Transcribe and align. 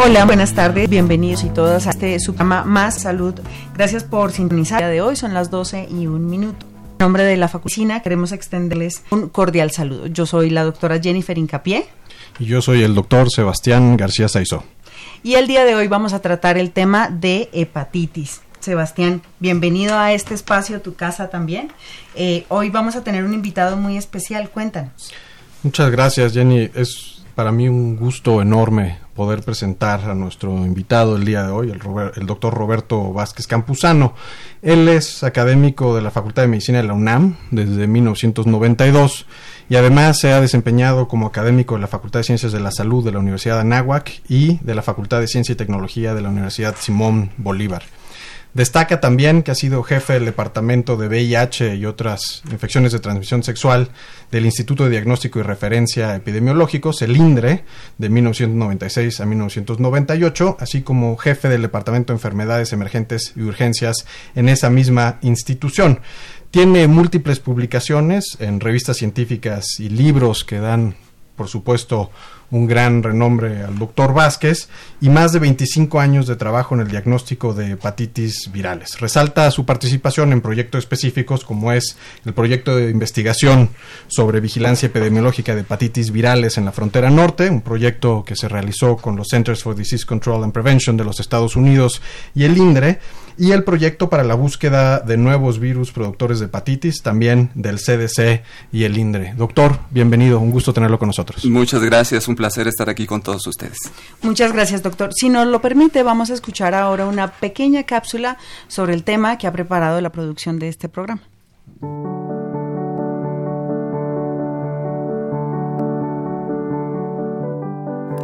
Hola, 0.00 0.24
buenas 0.24 0.54
tardes, 0.54 0.88
bienvenidos 0.88 1.42
y 1.42 1.48
todas 1.48 1.88
a 1.88 1.90
este 1.90 2.20
su 2.20 2.32
programa 2.32 2.62
Más 2.62 3.02
Salud. 3.02 3.34
Gracias 3.74 4.04
por 4.04 4.30
sintonizar. 4.30 4.80
El 4.80 4.86
día 4.86 4.92
de 4.92 5.00
hoy 5.00 5.16
son 5.16 5.34
las 5.34 5.50
12 5.50 5.88
y 5.90 6.06
un 6.06 6.30
minuto. 6.30 6.64
En 6.92 6.98
nombre 7.00 7.24
de 7.24 7.36
la 7.36 7.48
facultad 7.48 8.00
queremos 8.00 8.30
extenderles 8.30 9.02
un 9.10 9.28
cordial 9.28 9.72
saludo. 9.72 10.06
Yo 10.06 10.24
soy 10.24 10.50
la 10.50 10.62
doctora 10.62 11.00
Jennifer 11.00 11.36
Incapié. 11.36 11.86
Y 12.38 12.44
yo 12.44 12.62
soy 12.62 12.84
el 12.84 12.94
doctor 12.94 13.28
Sebastián 13.28 13.96
García 13.96 14.28
Saizó. 14.28 14.62
Y 15.24 15.34
el 15.34 15.48
día 15.48 15.64
de 15.64 15.74
hoy 15.74 15.88
vamos 15.88 16.12
a 16.12 16.20
tratar 16.20 16.58
el 16.58 16.70
tema 16.70 17.08
de 17.10 17.48
hepatitis. 17.52 18.40
Sebastián, 18.60 19.20
bienvenido 19.40 19.98
a 19.98 20.12
este 20.12 20.32
espacio, 20.32 20.80
tu 20.80 20.94
casa 20.94 21.28
también. 21.28 21.72
Eh, 22.14 22.44
hoy 22.48 22.70
vamos 22.70 22.94
a 22.94 23.02
tener 23.02 23.24
un 23.24 23.34
invitado 23.34 23.76
muy 23.76 23.96
especial, 23.96 24.48
cuéntanos. 24.48 25.12
Muchas 25.64 25.90
gracias, 25.90 26.34
Jenny. 26.34 26.70
Es 26.72 27.17
para 27.38 27.52
mí 27.52 27.68
un 27.68 27.94
gusto 27.94 28.42
enorme 28.42 28.98
poder 29.14 29.44
presentar 29.44 30.10
a 30.10 30.14
nuestro 30.16 30.50
invitado 30.66 31.14
el 31.14 31.24
día 31.24 31.44
de 31.44 31.52
hoy, 31.52 31.70
el, 31.70 32.26
doctor 32.26 32.52
Roberto 32.52 33.12
Vázquez 33.12 33.46
Campuzano. 33.46 34.16
Él 34.60 34.88
es 34.88 35.22
académico 35.22 35.94
de 35.94 36.02
la 36.02 36.10
Facultad 36.10 36.42
de 36.42 36.48
Medicina 36.48 36.78
de 36.78 36.88
la 36.88 36.94
UNAM 36.94 37.36
desde 37.52 37.86
1992 37.86 39.26
y 39.68 39.76
además 39.76 40.18
se 40.18 40.32
ha 40.32 40.40
desempeñado 40.40 41.06
como 41.06 41.28
académico 41.28 41.76
de 41.76 41.80
la 41.82 41.86
Facultad 41.86 42.18
de 42.18 42.24
Ciencias 42.24 42.50
de 42.50 42.58
la 42.58 42.72
Salud 42.72 43.04
de 43.04 43.12
la 43.12 43.20
Universidad 43.20 43.54
de 43.54 43.60
Anáhuac 43.60 44.20
y 44.28 44.58
de 44.64 44.74
la 44.74 44.82
Facultad 44.82 45.20
de 45.20 45.28
Ciencia 45.28 45.52
y 45.52 45.56
Tecnología 45.56 46.14
de 46.14 46.22
la 46.22 46.30
Universidad 46.30 46.74
Simón 46.76 47.30
Bolívar. 47.36 47.84
Destaca 48.58 49.00
también 49.00 49.44
que 49.44 49.52
ha 49.52 49.54
sido 49.54 49.84
jefe 49.84 50.14
del 50.14 50.24
Departamento 50.24 50.96
de 50.96 51.06
VIH 51.06 51.76
y 51.76 51.86
otras 51.86 52.42
infecciones 52.50 52.90
de 52.90 52.98
transmisión 52.98 53.44
sexual 53.44 53.90
del 54.32 54.46
Instituto 54.46 54.82
de 54.82 54.90
Diagnóstico 54.90 55.38
y 55.38 55.42
Referencia 55.42 56.16
Epidemiológicos, 56.16 57.00
el 57.02 57.16
INDRE, 57.16 57.62
de 57.98 58.08
1996 58.08 59.20
a 59.20 59.26
1998, 59.26 60.56
así 60.58 60.82
como 60.82 61.16
jefe 61.16 61.48
del 61.48 61.62
Departamento 61.62 62.12
de 62.12 62.16
Enfermedades 62.16 62.72
Emergentes 62.72 63.32
y 63.36 63.42
Urgencias 63.42 64.06
en 64.34 64.48
esa 64.48 64.70
misma 64.70 65.20
institución. 65.22 66.00
Tiene 66.50 66.88
múltiples 66.88 67.38
publicaciones 67.38 68.38
en 68.40 68.58
revistas 68.58 68.96
científicas 68.96 69.78
y 69.78 69.88
libros 69.88 70.42
que 70.42 70.58
dan, 70.58 70.96
por 71.36 71.46
supuesto, 71.46 72.10
un 72.50 72.66
gran 72.66 73.02
renombre 73.02 73.62
al 73.62 73.78
doctor 73.78 74.14
Vázquez 74.14 74.68
y 75.00 75.10
más 75.10 75.32
de 75.32 75.38
25 75.38 76.00
años 76.00 76.26
de 76.26 76.36
trabajo 76.36 76.74
en 76.74 76.80
el 76.80 76.88
diagnóstico 76.88 77.52
de 77.52 77.72
hepatitis 77.72 78.50
virales. 78.52 79.00
Resalta 79.00 79.50
su 79.50 79.66
participación 79.66 80.32
en 80.32 80.40
proyectos 80.40 80.80
específicos 80.80 81.44
como 81.44 81.72
es 81.72 81.96
el 82.24 82.32
proyecto 82.32 82.76
de 82.76 82.90
investigación 82.90 83.70
sobre 84.06 84.40
vigilancia 84.40 84.86
epidemiológica 84.86 85.54
de 85.54 85.60
hepatitis 85.60 86.10
virales 86.10 86.56
en 86.56 86.64
la 86.64 86.72
frontera 86.72 87.10
norte, 87.10 87.50
un 87.50 87.60
proyecto 87.60 88.24
que 88.24 88.36
se 88.36 88.48
realizó 88.48 88.96
con 88.96 89.16
los 89.16 89.28
Centers 89.30 89.62
for 89.62 89.76
Disease 89.76 90.06
Control 90.06 90.44
and 90.44 90.52
Prevention 90.52 90.96
de 90.96 91.04
los 91.04 91.20
Estados 91.20 91.56
Unidos 91.56 92.00
y 92.34 92.44
el 92.44 92.56
INDRE, 92.56 92.98
y 93.38 93.52
el 93.52 93.62
proyecto 93.62 94.10
para 94.10 94.24
la 94.24 94.34
búsqueda 94.34 94.98
de 94.98 95.16
nuevos 95.16 95.60
virus 95.60 95.92
productores 95.92 96.40
de 96.40 96.46
hepatitis, 96.46 97.02
también 97.02 97.50
del 97.54 97.76
CDC 97.76 98.42
y 98.72 98.82
el 98.82 98.98
INDRE. 98.98 99.34
Doctor, 99.36 99.78
bienvenido, 99.90 100.40
un 100.40 100.50
gusto 100.50 100.72
tenerlo 100.72 100.98
con 100.98 101.06
nosotros. 101.08 101.44
Muchas 101.44 101.82
gracias, 101.82 102.26
placer 102.38 102.68
estar 102.68 102.88
aquí 102.88 103.06
con 103.06 103.20
todos 103.20 103.46
ustedes. 103.46 103.76
Muchas 104.22 104.52
gracias, 104.52 104.82
doctor. 104.82 105.10
Si 105.12 105.28
nos 105.28 105.46
lo 105.48 105.60
permite, 105.60 106.02
vamos 106.02 106.30
a 106.30 106.34
escuchar 106.34 106.72
ahora 106.72 107.06
una 107.06 107.32
pequeña 107.32 107.82
cápsula 107.82 108.38
sobre 108.68 108.94
el 108.94 109.04
tema 109.04 109.36
que 109.36 109.46
ha 109.46 109.52
preparado 109.52 110.00
la 110.00 110.10
producción 110.10 110.58
de 110.58 110.68
este 110.68 110.88
programa. 110.88 111.22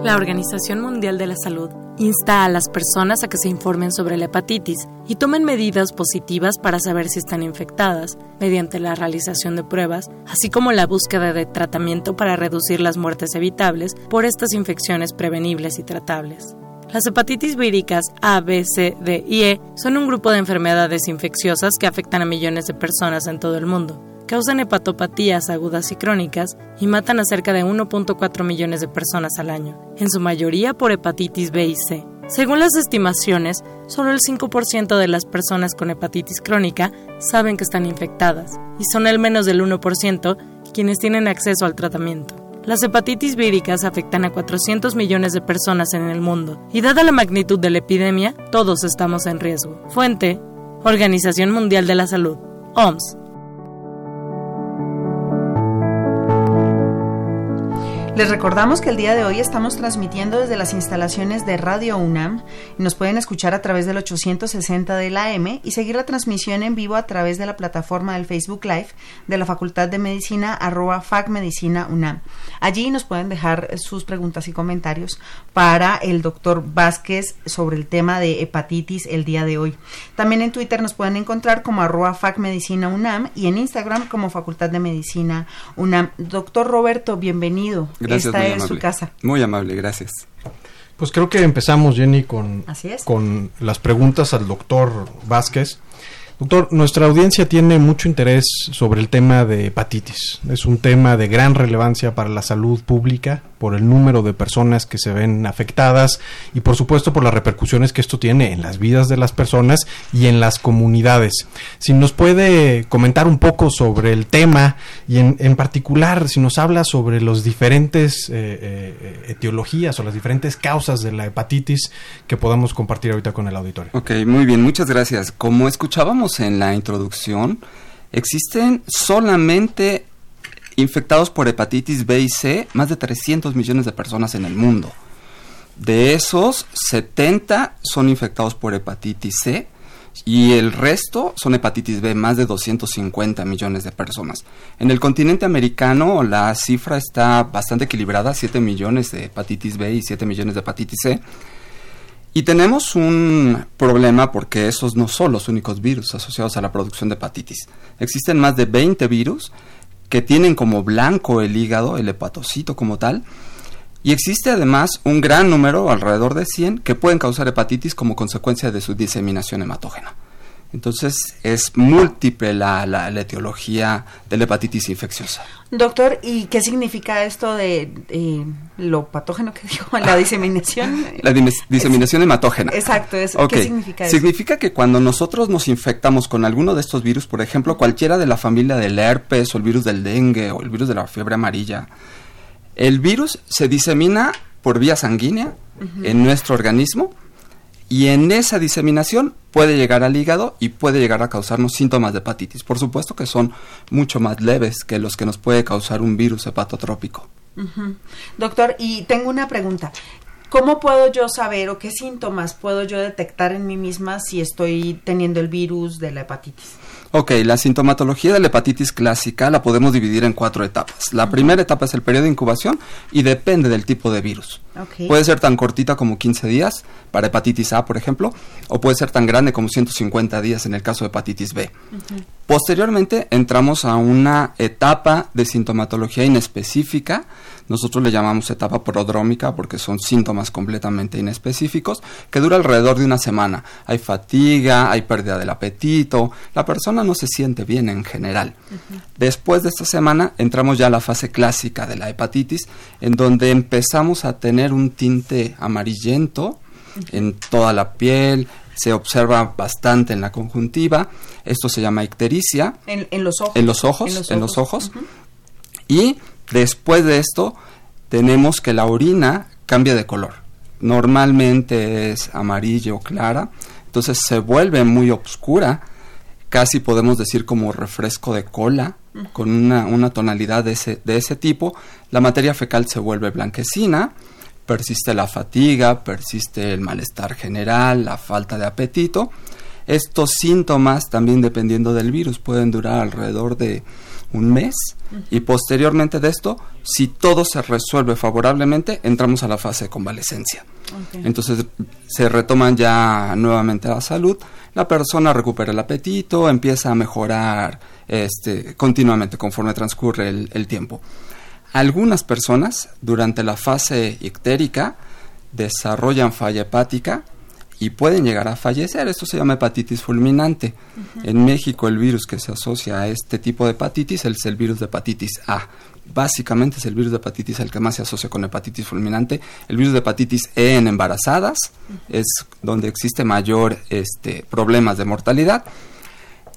La 0.05 0.17
Organización 0.17 0.83
Mundial 0.83 1.17
de 1.17 1.27
la 1.27 1.35
Salud 1.35 1.71
insta 1.97 2.45
a 2.45 2.51
las 2.51 2.69
personas 2.69 3.25
a 3.25 3.29
que 3.29 3.39
se 3.39 3.49
informen 3.49 3.91
sobre 3.91 4.19
la 4.19 4.27
hepatitis 4.27 4.87
y 5.09 5.15
tomen 5.15 5.45
medidas 5.45 5.95
positivas 5.95 6.59
para 6.59 6.79
saber 6.79 7.09
si 7.09 7.21
están 7.21 7.43
infectadas, 7.43 8.19
mediante 8.39 8.81
la 8.81 8.95
realización 8.95 9.57
de 9.57 9.65
pruebas, 9.65 10.11
así 10.27 10.51
como 10.51 10.73
la 10.73 10.87
búsqueda 10.87 11.33
de 11.33 11.47
tratamiento 11.47 12.17
para 12.17 12.37
reducir 12.37 12.83
las 12.83 12.99
muertes 12.99 13.35
evitables 13.35 13.95
por 14.11 14.27
estas 14.27 14.53
infecciones 14.53 15.15
prevenibles 15.15 15.79
y 15.79 15.85
tratables. 15.85 16.55
Las 16.93 17.07
hepatitis 17.07 17.57
víricas 17.57 18.05
A, 18.21 18.43
B, 18.43 18.63
C, 18.67 18.95
D 19.01 19.25
y 19.27 19.45
E 19.45 19.61
son 19.75 19.97
un 19.97 20.07
grupo 20.07 20.31
de 20.31 20.37
enfermedades 20.37 21.09
infecciosas 21.09 21.77
que 21.81 21.87
afectan 21.87 22.21
a 22.21 22.27
millones 22.27 22.67
de 22.67 22.75
personas 22.75 23.27
en 23.27 23.41
todo 23.41 23.57
el 23.57 23.65
mundo 23.65 24.14
causan 24.27 24.61
hepatopatías 24.61 25.51
agudas 25.51 25.93
y 25.93 25.97
crónicas 25.97 26.57
y 26.81 26.87
matan 26.87 27.21
a 27.21 27.25
cerca 27.25 27.53
de 27.53 27.65
1.4 27.65 28.45
millones 28.45 28.81
de 28.81 28.89
personas 28.89 29.39
al 29.39 29.51
año, 29.51 29.79
en 29.97 30.11
su 30.11 30.21
mayoría 30.21 30.75
por 30.75 30.93
hepatitis 30.93 31.51
B 31.51 31.67
y 31.67 31.77
C. 31.77 32.05
Según 32.27 32.59
las 32.59 32.75
estimaciones, 32.75 33.63
solo 33.87 34.11
el 34.11 34.19
5% 34.19 34.97
de 34.97 35.09
las 35.09 35.27
personas 35.27 35.75
con 35.75 35.91
hepatitis 35.91 36.41
crónica 36.41 36.91
saben 37.19 37.57
que 37.57 37.65
están 37.65 37.85
infectadas, 37.85 38.59
y 38.79 38.85
son 38.91 39.07
el 39.07 39.19
menos 39.19 39.45
del 39.45 39.61
1% 39.61 40.37
quienes 40.73 40.99
tienen 40.99 41.29
acceso 41.29 41.67
al 41.67 41.75
tratamiento. 41.75 42.35
Las 42.65 42.83
hepatitis 42.83 43.37
víricas 43.37 43.85
afectan 43.85 44.25
a 44.25 44.33
400 44.33 44.95
millones 44.97 45.35
de 45.35 45.43
personas 45.43 45.93
en 45.93 46.09
el 46.09 46.23
mundo, 46.23 46.67
y 46.73 46.81
dada 46.81 47.05
la 47.05 47.13
magnitud 47.13 47.59
de 47.59 47.69
la 47.69 47.79
epidemia, 47.79 48.35
todos 48.51 48.85
estamos 48.85 49.27
en 49.27 49.39
riesgo. 49.39 49.83
Fuente, 49.91 50.41
Organización 50.83 51.51
Mundial 51.51 51.87
de 51.87 51.95
la 51.95 52.07
Salud, 52.07 52.39
OMS. 52.75 53.19
Les 58.17 58.31
recordamos 58.31 58.81
que 58.81 58.91
el 58.91 58.97
día 58.97 59.17
de 59.17 59.25
hoy 59.25 59.41
estamos 59.41 59.77
transmitiendo 59.77 60.39
desde 60.39 60.57
las 60.57 60.73
instalaciones 60.73 61.45
de 61.47 61.57
Radio 61.57 61.99
UNAM 61.99 62.45
y 62.79 62.83
nos 62.85 62.95
pueden 62.95 63.19
escuchar 63.19 63.55
a 63.55 63.61
través 63.61 63.87
del 63.87 63.97
860 63.97 64.95
de 64.95 65.11
la 65.11 65.33
M 65.33 65.61
y 65.65 65.73
seguir 65.73 65.97
la 65.97 66.07
transmisión 66.07 66.63
en 66.63 66.77
vivo 66.77 66.95
a 66.95 67.09
través 67.09 67.39
de 67.39 67.47
la 67.47 67.57
plataforma 67.57 68.15
del 68.15 68.25
Facebook 68.25 68.67
Live 68.67 68.87
de 69.27 69.37
la 69.37 69.47
Facultad 69.47 69.89
de 69.89 69.99
Medicina 69.99 70.55
arroba 70.55 71.01
FacMedicina 71.01 71.89
UNAM. 71.91 72.21
Allí 72.61 72.89
nos 72.93 73.03
pueden 73.03 73.29
dejar 73.29 73.77
sus 73.79 74.05
preguntas 74.05 74.47
y 74.47 74.53
comentarios 74.53 75.19
para 75.53 75.97
el 75.97 76.23
doctor 76.23 76.63
Vázquez 76.65 77.35
sobre 77.47 77.77
el 77.77 77.89
tema 77.89 78.21
de 78.21 78.43
hepatitis 78.43 79.07
el 79.07 79.25
día 79.25 79.45
de 79.45 79.59
hoy. 79.59 79.75
También 80.15 80.41
en 80.41 80.53
Twitter 80.53 80.81
nos 80.81 80.95
pueden 80.95 81.17
encontrar 81.17 81.65
como 81.65 81.83
arroba 81.83 82.15
FacMedicina 82.15 82.87
UNAM 82.87 83.31
y 83.35 83.49
en 83.49 83.59
Instagram 83.59 84.07
como 84.07 84.31
Facultad 84.31 84.71
de 84.71 84.79
Medicina 84.79 85.49
UNAM. 85.75 86.11
Doctor 86.17 86.69
Roberto, 86.69 87.17
bienvenido. 87.17 87.89
Gracias, 88.07 88.27
Esta 88.35 88.39
muy 88.39 88.47
es 88.49 88.55
su 88.59 88.63
amable. 88.65 88.81
casa. 88.81 89.11
Muy 89.23 89.43
amable, 89.43 89.75
gracias. 89.75 90.13
Pues 90.97 91.11
creo 91.11 91.29
que 91.29 91.43
empezamos, 91.43 91.97
Jenny, 91.97 92.23
con, 92.23 92.65
Así 92.67 92.89
es. 92.89 93.03
con 93.05 93.51
las 93.61 93.79
preguntas 93.79 94.33
al 94.33 94.47
doctor 94.47 95.07
Vázquez. 95.27 95.79
Doctor, 96.39 96.69
nuestra 96.73 97.07
audiencia 97.07 97.49
tiene 97.49 97.79
mucho 97.79 98.09
interés 98.09 98.45
sobre 98.73 99.01
el 99.01 99.09
tema 99.09 99.45
de 99.45 99.67
hepatitis. 99.67 100.41
Es 100.49 100.67
un 100.67 100.79
tema 100.79 101.17
de 101.17 101.29
gran 101.29 101.55
relevancia 101.55 102.15
para 102.15 102.29
la 102.29 102.43
salud 102.43 102.81
pública 102.83 103.43
por 103.65 103.75
el 103.75 103.89
número 103.89 104.21
de 104.21 104.35
personas 104.35 104.85
que 104.85 104.99
se 104.99 105.11
ven 105.11 105.47
afectadas 105.47 106.21
y 106.53 106.61
por 106.61 106.77
supuesto 106.77 107.15
por 107.15 107.25
las 107.25 107.33
repercusiones 107.33 107.95
que 107.95 108.03
esto 108.03 108.19
tiene 108.19 108.53
en 108.53 108.61
las 108.61 108.79
vidas 108.79 109.09
de 109.09 109.17
las 109.17 109.33
personas 109.33 109.87
y 110.13 110.27
en 110.27 110.39
las 110.39 110.59
comunidades. 110.59 111.47
Si 111.79 111.95
nos 111.95 112.13
puede 112.13 112.85
comentar 112.91 113.27
un 113.27 113.39
poco 113.39 113.71
sobre 113.71 114.13
el 114.13 114.27
tema 114.27 114.77
y 115.09 115.17
en, 115.17 115.37
en 115.39 115.57
particular 115.57 116.29
si 116.29 116.41
nos 116.41 116.59
habla 116.59 116.85
sobre 116.85 117.23
las 117.23 117.43
diferentes 117.43 118.29
eh, 118.29 118.35
eh, 118.35 119.25
etiologías 119.29 119.99
o 119.99 120.03
las 120.03 120.13
diferentes 120.13 120.59
causas 120.59 121.01
de 121.01 121.13
la 121.13 121.25
hepatitis 121.25 121.91
que 122.27 122.37
podamos 122.37 122.75
compartir 122.75 123.13
ahorita 123.13 123.33
con 123.33 123.49
el 123.49 123.57
auditorio. 123.57 123.93
Ok, 123.95 124.11
muy 124.27 124.45
bien, 124.45 124.61
muchas 124.61 124.91
gracias. 124.91 125.33
Como 125.33 125.69
escuchábamos 125.69 126.39
en 126.39 126.59
la 126.59 126.75
introducción, 126.75 127.61
existen 128.13 128.83
solamente 128.87 130.05
infectados 130.77 131.31
por 131.31 131.49
hepatitis 131.49 132.07
B 132.07 132.21
y 132.21 132.29
C 132.29 132.69
más 132.75 132.89
de 132.89 132.97
300 132.97 133.55
millones 133.55 133.85
de 133.85 133.93
personas 133.93 134.35
en 134.35 134.45
el 134.45 134.55
mundo. 134.55 134.93
De 135.77 136.15
esos, 136.15 136.67
70 136.73 137.77
son 137.83 138.09
infectados 138.09 138.55
por 138.55 138.75
hepatitis 138.75 139.35
C 139.43 139.67
y 140.25 140.53
el 140.53 140.73
resto 140.73 141.35
son 141.37 141.55
hepatitis 141.55 142.01
B, 142.01 142.15
más 142.15 142.37
de 142.37 142.47
250 142.47 143.45
millones 143.45 143.83
de 143.83 143.91
personas. 143.91 144.45
En 144.79 144.91
el 144.91 145.01
continente 145.01 145.45
americano 145.45 146.23
la 146.23 146.55
cifra 146.55 146.97
está 146.97 147.43
bastante 147.43 147.87
equilibrada, 147.87 148.33
7 148.33 148.61
millones 148.61 149.11
de 149.11 149.25
hepatitis 149.25 149.77
B 149.77 149.95
y 149.95 150.03
7 150.03 150.25
millones 150.25 150.55
de 150.55 150.61
hepatitis 150.61 150.99
C. 151.03 151.21
Y 152.37 152.43
tenemos 152.43 152.97
un 152.97 153.67
problema 153.77 154.33
porque 154.33 154.67
esos 154.69 154.97
no 154.97 155.07
son 155.09 155.33
los 155.33 155.49
únicos 155.49 155.81
virus 155.81 156.15
asociados 156.15 156.57
a 156.57 156.61
la 156.61 156.73
producción 156.73 157.09
de 157.09 157.15
hepatitis. 157.15 157.69
Existen 157.99 158.39
más 158.39 158.57
de 158.57 158.67
20 158.67 159.07
virus 159.09 159.53
que 160.09 160.23
tienen 160.23 160.55
como 160.55 160.83
blanco 160.83 161.41
el 161.41 161.57
hígado, 161.57 161.97
el 161.97 162.09
hepatocito 162.09 162.77
como 162.77 162.99
tal, 162.99 163.25
y 164.03 164.13
existe 164.13 164.51
además 164.51 165.01
un 165.05 165.21
gran 165.21 165.49
número, 165.49 165.91
alrededor 165.91 166.35
de 166.35 166.45
100, 166.45 166.79
que 166.79 166.95
pueden 166.95 167.19
causar 167.19 167.49
hepatitis 167.49 167.95
como 167.95 168.15
consecuencia 168.15 168.71
de 168.71 168.83
su 168.83 168.95
diseminación 168.95 169.63
hematógena. 169.63 170.15
Entonces 170.75 171.37
es 171.45 171.71
múltiple 171.77 172.53
la, 172.53 172.85
la, 172.85 173.09
etiología 173.21 174.05
de 174.29 174.37
la 174.37 174.43
hepatitis 174.43 174.89
infecciosa. 174.89 175.45
Doctor, 175.71 176.19
¿y 176.21 176.47
qué 176.47 176.61
significa 176.61 177.25
esto 177.25 177.55
de 177.55 177.93
eh, 178.09 178.45
lo 178.79 179.07
patógeno 179.07 179.55
que 179.55 179.69
dijo? 179.69 179.97
La 180.05 180.17
diseminación. 180.25 181.07
la 181.23 181.33
diseminación 181.69 182.23
hematógena. 182.23 182.73
Exacto, 182.75 183.17
eso. 183.17 183.47
¿qué 183.47 183.63
significa 183.63 184.05
eso? 184.05 184.17
Significa 184.17 184.59
que 184.59 184.73
cuando 184.73 184.99
nosotros 184.99 185.49
nos 185.49 185.69
infectamos 185.69 186.27
con 186.27 186.45
alguno 186.45 186.75
de 186.75 186.81
estos 186.81 187.05
virus, 187.05 187.29
por 187.29 187.41
ejemplo, 187.41 187.79
cualquiera 187.79 188.19
de 188.19 188.27
la 188.27 188.37
familia 188.37 188.75
del 188.75 188.99
herpes 188.99 189.55
o 189.55 189.59
el 189.59 189.63
virus 189.63 189.85
del 189.85 190.03
dengue 190.03 190.51
o 190.51 190.61
el 190.61 190.71
virus 190.71 190.89
de 190.89 190.97
la 190.97 191.07
fiebre 191.07 191.37
amarilla, 191.37 191.87
el 192.75 192.99
virus 192.99 193.39
se 193.47 193.69
disemina 193.69 194.33
por 194.61 194.81
vía 194.81 194.97
sanguínea 194.97 195.55
en 196.03 196.25
nuestro 196.25 196.57
organismo 196.57 197.15
y 197.89 198.09
en 198.09 198.33
esa 198.33 198.59
diseminación 198.59 199.35
puede 199.51 199.77
llegar 199.77 200.03
al 200.03 200.17
hígado 200.17 200.57
y 200.59 200.71
puede 200.71 200.99
llegar 200.99 201.23
a 201.23 201.29
causarnos 201.29 201.73
síntomas 201.73 202.13
de 202.13 202.19
hepatitis. 202.19 202.65
Por 202.65 202.79
supuesto 202.79 203.15
que 203.15 203.27
son 203.27 203.53
mucho 203.91 204.21
más 204.21 204.41
leves 204.41 204.85
que 204.85 204.99
los 204.99 205.17
que 205.17 205.27
nos 205.27 205.39
puede 205.39 205.65
causar 205.65 206.03
un 206.03 206.17
virus 206.17 206.47
hepatotrópico. 206.47 207.29
Doctor, 208.37 208.75
y 208.79 209.03
tengo 209.03 209.31
una 209.31 209.47
pregunta. 209.47 209.93
¿Cómo 210.49 210.79
puedo 210.79 211.11
yo 211.11 211.29
saber 211.29 211.69
o 211.69 211.79
qué 211.79 211.91
síntomas 211.91 212.55
puedo 212.55 212.85
yo 212.85 212.99
detectar 212.99 213.53
en 213.53 213.67
mí 213.67 213.77
misma 213.77 214.21
si 214.21 214.41
estoy 214.41 215.01
teniendo 215.03 215.41
el 215.41 215.49
virus 215.49 215.99
de 215.99 216.13
la 216.13 216.23
hepatitis? 216.23 216.75
Ok, 217.17 217.31
la 217.45 217.57
sintomatología 217.57 218.33
de 218.33 218.41
la 218.41 218.49
hepatitis 218.49 218.91
clásica 218.91 219.49
la 219.49 219.63
podemos 219.63 219.93
dividir 219.93 220.25
en 220.25 220.33
cuatro 220.33 220.65
etapas. 220.65 221.15
La 221.15 221.31
primera 221.31 221.63
etapa 221.63 221.85
es 221.85 221.95
el 221.95 222.03
periodo 222.03 222.25
de 222.25 222.31
incubación 222.31 222.81
y 223.13 223.23
depende 223.23 223.69
del 223.69 223.87
tipo 223.87 224.11
de 224.11 224.21
virus. 224.21 224.61
Puede 225.07 225.23
ser 225.23 225.39
tan 225.39 225.57
cortita 225.57 225.95
como 225.95 226.19
15 226.19 226.49
días 226.49 226.85
para 227.13 227.29
hepatitis 227.29 227.73
A, 227.73 227.85
por 227.85 227.97
ejemplo, 227.97 228.35
o 228.67 228.81
puede 228.81 228.97
ser 228.97 229.13
tan 229.13 229.27
grande 229.27 229.53
como 229.53 229.69
150 229.69 230.41
días 230.41 230.67
en 230.67 230.75
el 230.75 230.83
caso 230.83 231.05
de 231.05 231.11
hepatitis 231.11 231.55
B. 231.55 231.71
Posteriormente 232.49 233.29
entramos 233.31 233.85
a 233.85 233.95
una 233.95 234.55
etapa 234.59 235.31
de 235.35 235.45
sintomatología 235.45 236.25
inespecífica 236.25 237.27
nosotros 237.67 238.05
le 238.05 238.11
llamamos 238.11 238.51
etapa 238.51 238.85
prodrómica 238.85 239.55
porque 239.57 239.79
son 239.79 239.99
síntomas 239.99 240.51
completamente 240.51 241.19
inespecíficos 241.19 242.03
que 242.31 242.41
dura 242.41 242.57
alrededor 242.57 242.99
de 242.99 243.07
una 243.07 243.17
semana. 243.17 243.65
Hay 243.87 243.99
fatiga, 243.99 244.91
hay 244.91 245.03
pérdida 245.03 245.39
del 245.39 245.49
apetito, 245.49 246.31
la 246.55 246.65
persona 246.65 247.04
no 247.05 247.15
se 247.15 247.27
siente 247.27 247.65
bien 247.65 247.89
en 247.89 248.05
general. 248.05 248.55
Después 249.17 249.63
de 249.63 249.69
esta 249.69 249.85
semana 249.85 250.33
entramos 250.39 250.79
ya 250.79 250.89
a 250.89 250.91
la 250.91 251.01
fase 251.01 251.31
clásica 251.31 251.87
de 251.87 251.97
la 251.97 252.09
hepatitis 252.09 252.67
en 253.01 253.13
donde 253.13 253.51
empezamos 253.51 254.25
a 254.25 254.39
tener 254.39 254.73
un 254.73 254.91
tinte 254.91 255.55
amarillento 255.59 256.59
en 257.13 257.35
toda 257.35 257.73
la 257.73 257.95
piel, 257.95 258.49
se 258.77 258.93
observa 258.93 259.55
bastante 259.57 260.13
en 260.13 260.21
la 260.21 260.33
conjuntiva. 260.33 261.09
Esto 261.45 261.69
se 261.69 261.81
llama 261.81 262.05
ictericia. 262.05 262.75
En, 262.87 263.25
los 263.25 263.41
ojos. 263.41 263.57
En 263.57 263.67
los 263.67 263.85
ojos. 263.85 264.31
En 264.31 264.41
los 264.41 264.59
ojos. 264.59 264.91
Y 265.87 266.17
Después 266.53 267.05
de 267.05 267.19
esto, 267.19 267.55
tenemos 268.09 268.61
que 268.61 268.73
la 268.73 268.87
orina 268.87 269.49
cambia 269.67 269.95
de 269.95 270.07
color. 270.07 270.35
Normalmente 270.81 272.11
es 272.11 272.35
amarillo 272.35 272.97
o 272.97 273.01
clara, 273.01 273.51
entonces 273.87 274.21
se 274.27 274.39
vuelve 274.39 274.85
muy 274.85 275.11
oscura, 275.11 275.83
casi 276.55 276.79
podemos 276.79 277.19
decir 277.19 277.45
como 277.45 277.73
refresco 277.73 278.33
de 278.33 278.45
cola, 278.45 278.97
con 279.33 279.51
una, 279.51 279.87
una 279.87 280.11
tonalidad 280.11 280.63
de 280.63 280.71
ese, 280.71 281.01
de 281.05 281.17
ese 281.17 281.35
tipo. 281.35 281.75
La 282.13 282.21
materia 282.21 282.55
fecal 282.55 282.87
se 282.87 283.01
vuelve 283.01 283.31
blanquecina, 283.31 284.13
persiste 284.65 285.15
la 285.15 285.27
fatiga, 285.27 286.05
persiste 286.05 286.73
el 286.73 286.81
malestar 286.81 287.35
general, 287.35 288.05
la 288.05 288.19
falta 288.19 288.57
de 288.57 288.67
apetito. 288.67 289.33
Estos 289.89 290.31
síntomas, 290.39 291.11
también 291.11 291.41
dependiendo 291.41 291.93
del 291.93 292.13
virus, 292.13 292.39
pueden 292.39 292.71
durar 292.71 293.01
alrededor 293.01 293.57
de 293.57 293.83
un 294.33 294.53
mes 294.53 294.77
y 295.33 295.41
posteriormente 295.41 296.21
de 296.21 296.29
esto, 296.29 296.57
si 296.85 297.09
todo 297.09 297.45
se 297.45 297.63
resuelve 297.63 298.15
favorablemente, 298.15 299.01
entramos 299.03 299.43
a 299.43 299.49
la 299.49 299.59
fase 299.59 299.87
de 299.87 299.91
convalecencia. 299.91 300.65
Entonces 301.15 301.67
se 302.07 302.29
retoman 302.29 302.77
ya 302.77 303.35
nuevamente 303.37 303.89
la 303.89 304.01
salud, 304.01 304.37
la 304.75 304.89
persona 304.89 305.33
recupera 305.33 305.73
el 305.73 305.79
apetito, 305.79 306.49
empieza 306.49 306.91
a 306.91 306.95
mejorar 306.95 307.79
este, 308.09 308.75
continuamente 308.75 309.39
conforme 309.39 309.75
transcurre 309.75 310.29
el, 310.29 310.51
el 310.53 310.67
tiempo. 310.67 311.01
Algunas 311.73 312.23
personas 312.23 312.91
durante 313.01 313.43
la 313.43 313.57
fase 313.57 314.19
ictérica 314.21 314.97
desarrollan 315.53 316.33
falla 316.33 316.63
hepática 316.63 317.25
y 317.79 317.91
pueden 317.91 318.25
llegar 318.25 318.49
a 318.49 318.57
fallecer. 318.57 319.09
Esto 319.09 319.27
se 319.27 319.37
llama 319.37 319.55
hepatitis 319.55 320.03
fulminante. 320.03 320.75
En 321.23 321.45
México 321.45 321.89
el 321.89 321.99
virus 321.99 322.27
que 322.27 322.39
se 322.39 322.53
asocia 322.53 323.01
a 323.01 323.09
este 323.09 323.39
tipo 323.39 323.65
de 323.65 323.73
hepatitis 323.73 324.25
es 324.25 324.47
el 324.47 324.57
virus 324.57 324.79
de 324.79 324.87
hepatitis 324.87 325.41
A. 325.47 325.69
Básicamente 326.13 326.79
es 326.79 326.87
el 326.87 326.95
virus 326.95 327.11
de 327.11 327.17
hepatitis 327.17 327.61
el 327.61 327.71
que 327.71 327.81
más 327.81 327.97
se 327.97 328.03
asocia 328.03 328.29
con 328.29 328.45
hepatitis 328.45 328.87
fulminante. 328.87 329.41
El 329.69 329.77
virus 329.77 329.93
de 329.93 329.99
hepatitis 330.01 330.51
E 330.55 330.77
en 330.77 330.87
embarazadas 330.87 331.59
es 332.09 332.27
donde 332.63 332.89
existe 332.89 333.25
mayor 333.25 333.79
este, 333.89 334.45
problemas 334.49 334.99
de 334.99 335.05
mortalidad. 335.05 335.65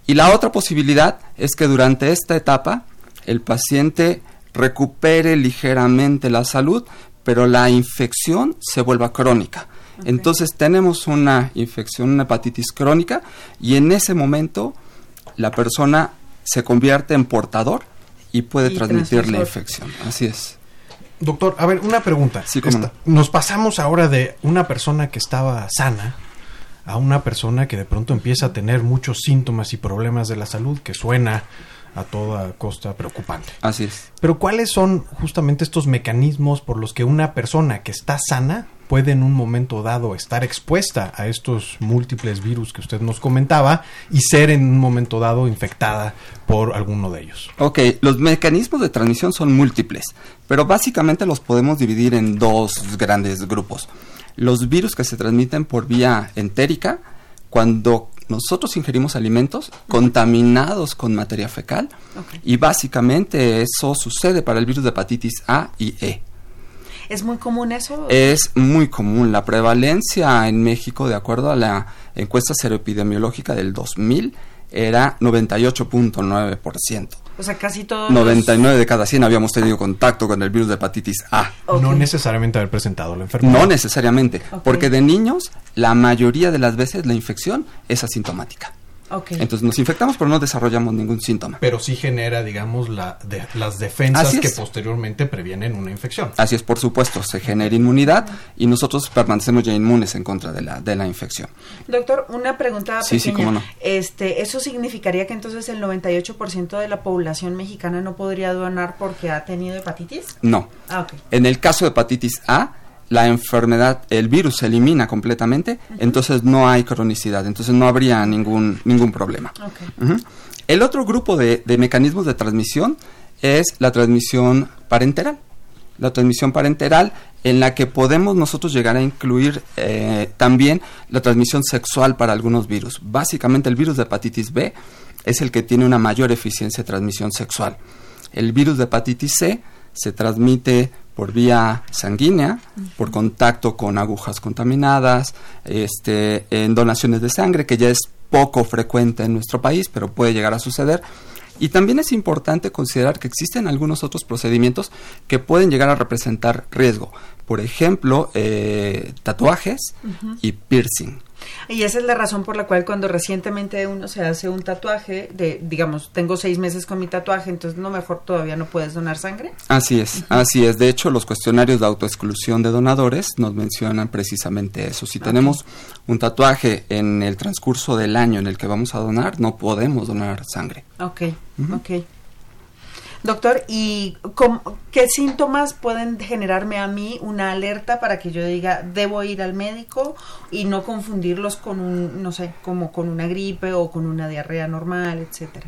Y 0.05 0.13
la 0.13 0.33
otra 0.33 0.51
posibilidad 0.51 1.19
es 1.37 1.51
que 1.55 1.67
durante 1.67 2.11
esta 2.11 2.35
etapa 2.35 2.85
el 3.25 3.41
paciente 3.41 4.21
recupere 4.53 5.35
ligeramente 5.35 6.29
la 6.29 6.45
salud, 6.45 6.85
pero 7.23 7.45
la 7.45 7.69
infección 7.69 8.55
se 8.59 8.81
vuelva 8.81 9.11
crónica 9.11 9.67
entonces 10.05 10.53
tenemos 10.55 11.07
una 11.07 11.51
infección, 11.55 12.11
una 12.11 12.23
hepatitis 12.23 12.71
crónica 12.71 13.21
y 13.59 13.75
en 13.75 13.91
ese 13.91 14.13
momento 14.13 14.73
la 15.35 15.51
persona 15.51 16.11
se 16.43 16.63
convierte 16.63 17.13
en 17.13 17.25
portador 17.25 17.83
y 18.37 18.43
puede 18.43 18.69
transmitir 18.69 19.27
la 19.29 19.39
infección. 19.39 19.91
Así 20.07 20.25
es. 20.25 20.57
Doctor, 21.19 21.55
a 21.57 21.65
ver, 21.65 21.79
una 21.79 22.01
pregunta. 22.01 22.43
Sí, 22.45 22.61
Nos 23.05 23.29
pasamos 23.31 23.79
ahora 23.79 24.07
de 24.07 24.35
una 24.43 24.67
persona 24.67 25.09
que 25.09 25.17
estaba 25.17 25.67
sana 25.71 26.15
a 26.85 26.97
una 26.97 27.23
persona 27.23 27.67
que 27.67 27.75
de 27.75 27.85
pronto 27.85 28.13
empieza 28.13 28.47
a 28.47 28.53
tener 28.53 28.83
muchos 28.83 29.21
síntomas 29.23 29.73
y 29.73 29.77
problemas 29.77 30.27
de 30.27 30.35
la 30.35 30.45
salud, 30.45 30.77
que 30.79 30.93
suena 30.93 31.43
a 31.95 32.03
toda 32.03 32.53
costa 32.53 32.93
preocupante. 32.93 33.51
Así 33.61 33.85
es. 33.85 34.11
Pero 34.21 34.37
¿cuáles 34.37 34.71
son 34.71 35.05
justamente 35.05 35.63
estos 35.63 35.87
mecanismos 35.87 36.61
por 36.61 36.77
los 36.77 36.93
que 36.93 37.03
una 37.03 37.33
persona 37.33 37.81
que 37.81 37.91
está 37.91 38.19
sana 38.19 38.67
puede 38.87 39.11
en 39.11 39.23
un 39.23 39.33
momento 39.33 39.83
dado 39.83 40.15
estar 40.15 40.43
expuesta 40.43 41.11
a 41.15 41.27
estos 41.27 41.77
múltiples 41.79 42.41
virus 42.41 42.73
que 42.73 42.81
usted 42.81 43.01
nos 43.01 43.19
comentaba 43.19 43.83
y 44.11 44.19
ser 44.21 44.49
en 44.49 44.63
un 44.63 44.79
momento 44.79 45.19
dado 45.19 45.47
infectada 45.47 46.13
por 46.45 46.75
alguno 46.75 47.09
de 47.11 47.21
ellos. 47.21 47.49
Ok, 47.57 47.79
los 48.01 48.17
mecanismos 48.17 48.81
de 48.81 48.89
transmisión 48.89 49.33
son 49.33 49.53
múltiples, 49.53 50.05
pero 50.47 50.65
básicamente 50.65 51.25
los 51.25 51.39
podemos 51.39 51.77
dividir 51.77 52.13
en 52.13 52.37
dos 52.37 52.97
grandes 52.97 53.47
grupos. 53.47 53.89
Los 54.35 54.69
virus 54.69 54.95
que 54.95 55.03
se 55.03 55.17
transmiten 55.17 55.65
por 55.65 55.87
vía 55.87 56.31
entérica, 56.35 56.99
cuando 57.49 58.09
nosotros 58.29 58.75
ingerimos 58.77 59.15
alimentos 59.15 59.71
contaminados 59.87 60.95
con 60.95 61.15
materia 61.15 61.47
fecal 61.47 61.89
y 62.43 62.57
básicamente 62.57 63.61
eso 63.61 63.95
sucede 63.95 64.41
para 64.41 64.59
el 64.59 64.65
virus 64.65 64.83
de 64.83 64.89
hepatitis 64.89 65.43
A 65.47 65.69
y 65.77 65.95
E. 66.01 66.21
¿Es 67.09 67.23
muy 67.23 67.37
común 67.37 67.71
eso? 67.71 68.07
Es 68.09 68.51
muy 68.55 68.89
común. 68.89 69.31
La 69.31 69.45
prevalencia 69.45 70.47
en 70.47 70.61
México, 70.63 71.07
de 71.07 71.15
acuerdo 71.15 71.51
a 71.51 71.55
la 71.55 71.87
encuesta 72.15 72.53
seroepidemiológica 72.53 73.55
del 73.55 73.73
2000, 73.73 74.35
era 74.71 75.17
98.9%. 75.19 77.07
O 77.39 77.43
sea, 77.43 77.55
casi 77.55 77.83
todos. 77.83 78.09
99 78.09 78.77
de 78.77 78.85
cada 78.85 79.05
100 79.05 79.23
habíamos 79.23 79.51
tenido 79.51 79.77
contacto 79.77 80.27
con 80.27 80.41
el 80.41 80.49
virus 80.49 80.67
de 80.69 80.73
hepatitis 80.73 81.23
A. 81.31 81.51
No 81.81 81.93
necesariamente 81.93 82.57
haber 82.57 82.71
presentado 82.71 83.15
la 83.15 83.23
enfermedad. 83.23 83.53
No 83.59 83.65
necesariamente, 83.67 84.41
porque 84.63 84.89
de 84.89 85.01
niños 85.01 85.51
la 85.75 85.93
mayoría 85.93 86.51
de 86.51 86.59
las 86.59 86.75
veces 86.75 87.05
la 87.05 87.13
infección 87.13 87.65
es 87.87 88.03
asintomática. 88.03 88.73
Entonces 89.09 89.63
nos 89.63 89.79
infectamos 89.79 90.17
pero 90.17 90.29
no 90.29 90.39
desarrollamos 90.39 90.93
ningún 90.93 91.21
síntoma. 91.21 91.57
Pero 91.59 91.79
sí 91.79 91.95
genera, 91.95 92.43
digamos, 92.43 92.89
la 92.89 93.19
las 93.53 93.79
defensas 93.79 94.37
que 94.39 94.49
posteriormente 94.49 95.25
previenen 95.25 95.75
una 95.75 95.91
infección. 95.91 96.31
Así 96.37 96.55
es, 96.55 96.63
por 96.63 96.79
supuesto, 96.79 97.23
se 97.23 97.39
genera 97.39 97.73
inmunidad 97.75 98.27
y 98.55 98.67
nosotros 98.67 99.09
permanecemos 99.09 99.63
ya 99.63 99.73
inmunes 99.73 100.15
en 100.15 100.23
contra 100.23 100.51
de 100.51 100.61
la, 100.61 100.81
de 100.81 100.95
la 100.95 101.07
infección. 101.07 101.49
Doctor, 101.87 102.25
una 102.29 102.57
pregunta 102.57 103.01
sí, 103.01 103.19
Sí, 103.19 103.31
cómo 103.31 103.51
no. 103.51 103.63
Este, 103.79 104.41
¿Eso 104.41 104.59
significaría 104.59 105.27
que 105.27 105.33
entonces 105.33 105.69
el 105.69 105.81
98% 105.81 106.79
de 106.79 106.87
la 106.87 107.03
población 107.03 107.55
mexicana 107.55 108.01
no 108.01 108.15
podría 108.15 108.53
donar 108.53 108.95
porque 108.97 109.31
ha 109.31 109.45
tenido 109.45 109.75
hepatitis? 109.75 110.37
No. 110.41 110.69
Ah, 110.89 111.07
En 111.31 111.45
el 111.45 111.59
caso 111.59 111.85
de 111.85 111.89
hepatitis 111.89 112.41
A, 112.47 112.73
la 113.09 113.27
enfermedad, 113.27 114.03
el 114.09 114.27
virus 114.27 114.57
se 114.57 114.65
elimina 114.65 115.07
completamente, 115.07 115.79
entonces 115.97 116.43
no 116.43 116.67
hay 116.69 116.83
cronicidad, 116.83 117.45
entonces 117.45 117.73
no 117.73 117.87
habría 117.87 118.25
ningún, 118.25 118.79
ningún 118.83 119.11
problema. 119.11 119.53
El 120.67 120.81
otro 120.81 121.05
grupo 121.05 121.37
de, 121.37 121.63
mecanismos 121.77 122.25
de 122.25 122.33
transmisión 122.33 122.97
es 123.41 123.75
la 123.79 123.91
transmisión 123.91 124.69
parenteral. 124.89 125.39
La 125.97 126.11
transmisión 126.11 126.51
parenteral 126.51 127.13
en 127.43 127.59
la 127.59 127.73
que 127.73 127.87
podemos 127.87 128.35
nosotros 128.35 128.73
llegar 128.73 128.97
a 128.97 129.01
incluir 129.01 129.63
eh, 129.77 130.29
también 130.37 130.81
la 131.09 131.21
transmisión 131.21 131.63
sexual 131.63 132.17
para 132.17 132.33
algunos 132.33 132.67
virus. 132.67 132.99
Básicamente 133.01 133.69
el 133.69 133.75
virus 133.75 133.97
de 133.97 134.03
hepatitis 134.03 134.51
B 134.51 134.73
es 135.23 135.41
el 135.41 135.49
que 135.49 135.63
tiene 135.63 135.85
una 135.85 135.97
mayor 135.97 136.31
eficiencia 136.31 136.83
de 136.83 136.87
transmisión 136.87 137.31
sexual. 137.31 137.77
El 138.31 138.51
virus 138.51 138.77
de 138.77 138.83
hepatitis 138.83 139.33
C 139.37 139.63
se 139.93 140.11
transmite 140.11 140.91
por 141.17 141.33
vía 141.33 141.81
sanguínea, 141.89 142.59
por 142.95 143.09
contacto 143.09 143.75
con 143.75 143.97
agujas 143.97 144.39
contaminadas, 144.39 145.33
este, 145.65 146.45
en 146.51 146.75
donaciones 146.75 147.21
de 147.21 147.29
sangre, 147.31 147.65
que 147.65 147.75
ya 147.75 147.89
es 147.89 148.01
poco 148.29 148.63
frecuente 148.63 149.23
en 149.23 149.33
nuestro 149.33 149.59
país, 149.59 149.89
pero 149.91 150.13
puede 150.13 150.35
llegar 150.35 150.53
a 150.53 150.59
suceder. 150.59 151.01
Y 151.59 151.69
también 151.69 151.97
es 151.97 152.11
importante 152.11 152.71
considerar 152.71 153.17
que 153.17 153.27
existen 153.27 153.67
algunos 153.67 154.03
otros 154.03 154.23
procedimientos 154.25 154.91
que 155.25 155.39
pueden 155.39 155.71
llegar 155.71 155.89
a 155.89 155.95
representar 155.95 156.65
riesgo. 156.69 157.11
Por 157.47 157.61
ejemplo, 157.61 158.29
eh, 158.35 159.13
tatuajes 159.23 159.95
y 160.43 160.51
piercing. 160.51 161.17
Y 161.69 161.83
esa 161.83 161.99
es 161.99 162.05
la 162.05 162.15
razón 162.15 162.43
por 162.43 162.55
la 162.55 162.65
cual 162.65 162.85
cuando 162.85 163.07
recientemente 163.07 163.85
uno 163.87 164.07
se 164.07 164.23
hace 164.23 164.49
un 164.49 164.61
tatuaje, 164.61 165.29
de, 165.33 165.59
digamos, 165.61 166.11
tengo 166.13 166.37
seis 166.37 166.57
meses 166.57 166.85
con 166.85 166.99
mi 166.99 167.07
tatuaje, 167.07 167.49
entonces 167.49 167.79
no 167.79 167.89
mejor 167.89 168.21
todavía 168.25 168.55
no 168.55 168.65
puedes 168.65 168.93
donar 168.93 169.17
sangre. 169.17 169.53
Así 169.67 169.99
es, 169.99 170.23
así 170.29 170.65
es. 170.65 170.77
De 170.77 170.89
hecho, 170.89 171.09
los 171.09 171.25
cuestionarios 171.25 171.79
de 171.79 171.85
autoexclusión 171.85 172.63
de 172.63 172.69
donadores 172.69 173.37
nos 173.37 173.53
mencionan 173.53 174.07
precisamente 174.07 174.87
eso. 174.87 175.05
Si 175.05 175.19
tenemos 175.19 175.65
un 176.07 176.19
tatuaje 176.19 176.85
en 176.89 177.23
el 177.23 177.37
transcurso 177.37 177.97
del 177.97 178.15
año 178.15 178.39
en 178.39 178.47
el 178.47 178.57
que 178.57 178.67
vamos 178.67 178.95
a 178.95 178.99
donar, 178.99 179.39
no 179.39 179.57
podemos 179.57 180.07
donar 180.07 180.43
sangre. 180.45 180.85
Ok, 180.99 181.23
ok. 181.73 182.16
Doctor, 183.27 183.65
¿y 183.67 184.15
qué 184.89 185.07
síntomas 185.09 185.73
pueden 185.73 186.17
generarme 186.17 186.77
a 186.77 186.87
mí 186.87 187.19
una 187.21 187.51
alerta 187.51 187.99
para 187.99 188.19
que 188.19 188.31
yo 188.31 188.45
diga, 188.45 188.83
debo 188.83 189.21
ir 189.21 189.41
al 189.41 189.53
médico 189.53 190.15
y 190.49 190.63
no 190.63 190.83
confundirlos 190.83 191.57
con 191.57 191.81
un, 191.81 192.23
no 192.23 192.31
sé, 192.31 192.53
como 192.61 192.93
con 192.93 193.09
una 193.09 193.27
gripe 193.27 193.73
o 193.73 193.91
con 193.91 194.05
una 194.05 194.29
diarrea 194.29 194.69
normal, 194.69 195.19
etcétera? 195.19 195.67